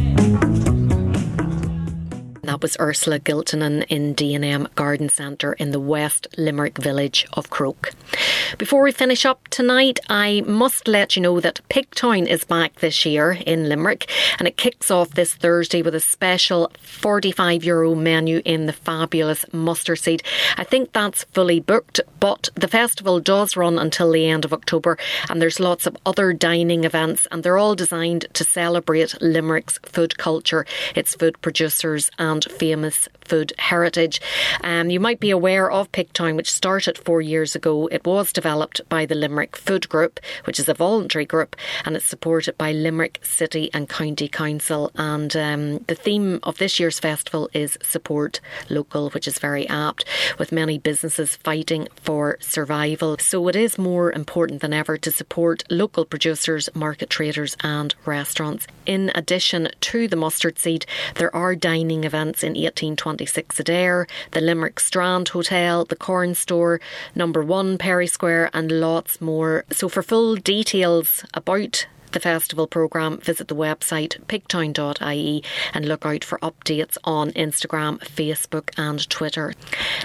That 2.51 2.62
was 2.62 2.76
Ursula 2.80 3.20
Giltenane 3.20 3.84
in 3.88 4.12
D&M 4.12 4.66
Garden 4.74 5.09
Centre 5.09 5.53
in 5.53 5.70
the 5.70 5.78
West 5.78 6.26
Limerick 6.36 6.78
village 6.78 7.24
of 7.34 7.48
Croagh. 7.48 7.94
Before 8.59 8.82
we 8.82 8.90
finish 8.90 9.24
up 9.24 9.46
tonight, 9.48 10.01
I 10.09 10.40
must 10.40 10.88
let 10.88 11.14
you 11.14 11.22
know 11.22 11.38
that 11.38 11.61
Pigtown 11.70 12.26
is 12.26 12.42
back 12.42 12.80
this 12.80 13.07
year 13.07 13.38
in 13.46 13.68
Limerick 13.68 14.11
and 14.40 14.48
it 14.48 14.57
kicks 14.57 14.90
off 14.90 15.11
this 15.11 15.32
Thursday 15.32 15.80
with 15.80 15.94
a 15.94 16.01
special 16.01 16.72
45 16.80 17.62
euro 17.62 17.94
menu 17.94 18.42
in 18.44 18.66
the 18.66 18.72
fabulous 18.72 19.44
mustard 19.53 20.01
seed. 20.01 20.24
I 20.57 20.64
think 20.64 20.92
that's 20.92 21.22
fully 21.24 21.61
booked, 21.61 22.01
but 22.18 22.48
the 22.57 22.66
festival 22.66 23.20
does 23.20 23.57
run 23.57 23.78
until 23.78 24.11
the 24.11 24.26
end 24.26 24.44
of 24.44 24.53
October 24.53 24.98
and 25.28 25.40
there's 25.40 25.61
lots 25.61 25.86
of 25.86 25.96
other 26.05 26.32
dining 26.32 26.82
events 26.82 27.28
and 27.30 27.44
they're 27.44 27.59
all 27.59 27.76
designed 27.76 28.26
to 28.32 28.42
celebrate 28.42 29.14
Limerick's 29.22 29.78
food 29.84 30.18
culture, 30.18 30.66
its 30.96 31.14
food 31.14 31.40
producers 31.42 32.11
and 32.18 32.39
famous 32.47 33.09
food 33.31 33.53
heritage. 33.59 34.20
Um, 34.64 34.91
you 34.91 34.99
might 34.99 35.20
be 35.20 35.31
aware 35.31 35.70
of 35.70 35.93
Pigtown, 35.93 36.35
which 36.35 36.53
started 36.53 36.99
four 36.99 37.20
years 37.22 37.55
ago. 37.55 37.87
It 37.87 38.05
was 38.05 38.33
developed 38.33 38.81
by 38.89 39.07
the 39.07 39.14
Limerick 39.14 39.57
Food 39.57 39.89
Group, 39.89 40.18
which 40.47 40.59
is 40.59 40.68
a 40.68 40.74
voluntary 40.74 41.24
group, 41.24 41.55
and 41.85 41.95
it's 41.95 42.05
supported 42.05 42.59
by 42.59 42.72
Limerick 42.72 43.20
City 43.22 43.70
and 43.72 43.89
County 43.89 44.26
Council. 44.26 44.91
And 44.97 45.37
um, 45.37 45.78
the 45.87 45.95
theme 45.95 46.41
of 46.43 46.59
this 46.59 46.81
year's 46.81 46.99
festival 46.99 47.49
is 47.55 47.78
Support 47.83 48.41
Local, 48.68 49.11
which 49.11 49.28
is 49.28 49.39
very 49.39 49.68
apt, 49.68 50.05
with 50.39 50.51
many 50.51 50.76
businesses 50.78 51.37
fighting 51.37 51.87
for 52.03 52.37
survival. 52.41 53.16
So 53.20 53.47
it 53.47 53.55
is 53.55 53.78
more 53.78 54.11
important 54.11 54.61
than 54.61 54.72
ever 54.72 54.99
to 54.99 55.11
support 55.12 55.62
local 55.70 56.05
producers, 56.05 56.68
market 56.74 57.11
traders, 57.11 57.57
and 57.62 57.95
restaurants. 58.05 58.66
In 58.87 59.12
addition 59.14 59.68
to 59.83 60.09
the 60.09 60.16
mustard 60.16 60.59
seed, 60.59 60.85
there 61.14 61.35
are 61.35 61.55
dining 61.55 62.03
events 62.03 62.43
in 62.43 62.57
1826 63.21 63.61
Adare, 63.61 64.09
the 64.31 64.41
Limerick 64.41 64.81
Strand 64.81 65.29
Hotel, 65.29 65.85
the 65.85 65.97
Corn 65.97 66.35
Store, 66.35 66.81
number 67.14 67.43
one 67.43 67.77
Perry 67.77 68.07
Square, 68.07 68.51
and 68.55 68.73
lots 68.73 69.21
more. 69.21 69.64
So, 69.71 69.89
for 69.89 70.03
full 70.03 70.37
details 70.37 71.25
about 71.35 71.87
the 72.13 72.21
festival 72.21 72.67
programme, 72.67 73.19
visit 73.19 73.49
the 73.49 73.57
website 73.57 74.21
pigtown.ie 74.27 75.43
and 75.73 75.89
look 75.89 76.05
out 76.07 76.25
for 76.25 76.39
updates 76.39 76.97
on 77.05 77.31
Instagram, 77.33 77.99
Facebook, 78.01 78.71
and 78.77 79.09
Twitter. 79.11 79.55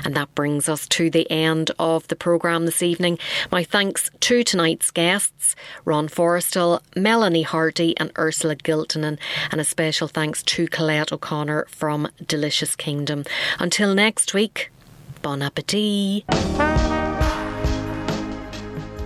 And 0.03 0.16
that 0.16 0.34
brings 0.36 0.70
us 0.70 0.88
to 0.89 1.10
the 1.10 1.30
end 1.32 1.72
of 1.80 2.08
the 2.08 2.16
programme 2.16 2.66
this 2.66 2.84
evening. 2.84 3.18
My 3.51 3.64
thanks 3.64 4.10
to 4.22 4.43
tonight's 4.43 4.91
guests, 4.91 5.56
Ron 5.84 6.08
Forrestal, 6.08 6.82
Melanie 6.95 7.43
Hardy, 7.43 7.97
and 7.97 8.12
Ursula 8.18 8.56
Giltenane, 8.56 9.20
and 9.51 9.62
a 9.62 9.64
special 9.66 10.08
thanks 10.08 10.43
to 10.43 10.68
Colette 10.68 11.12
O'Connor 11.12 11.66
from 11.70 12.10
Delicious 12.26 12.76
Kingdom. 12.76 13.26
Until 13.60 13.93
next 13.93 14.34
week, 14.34 14.72
bon 15.22 15.41
appetit. 15.41 16.24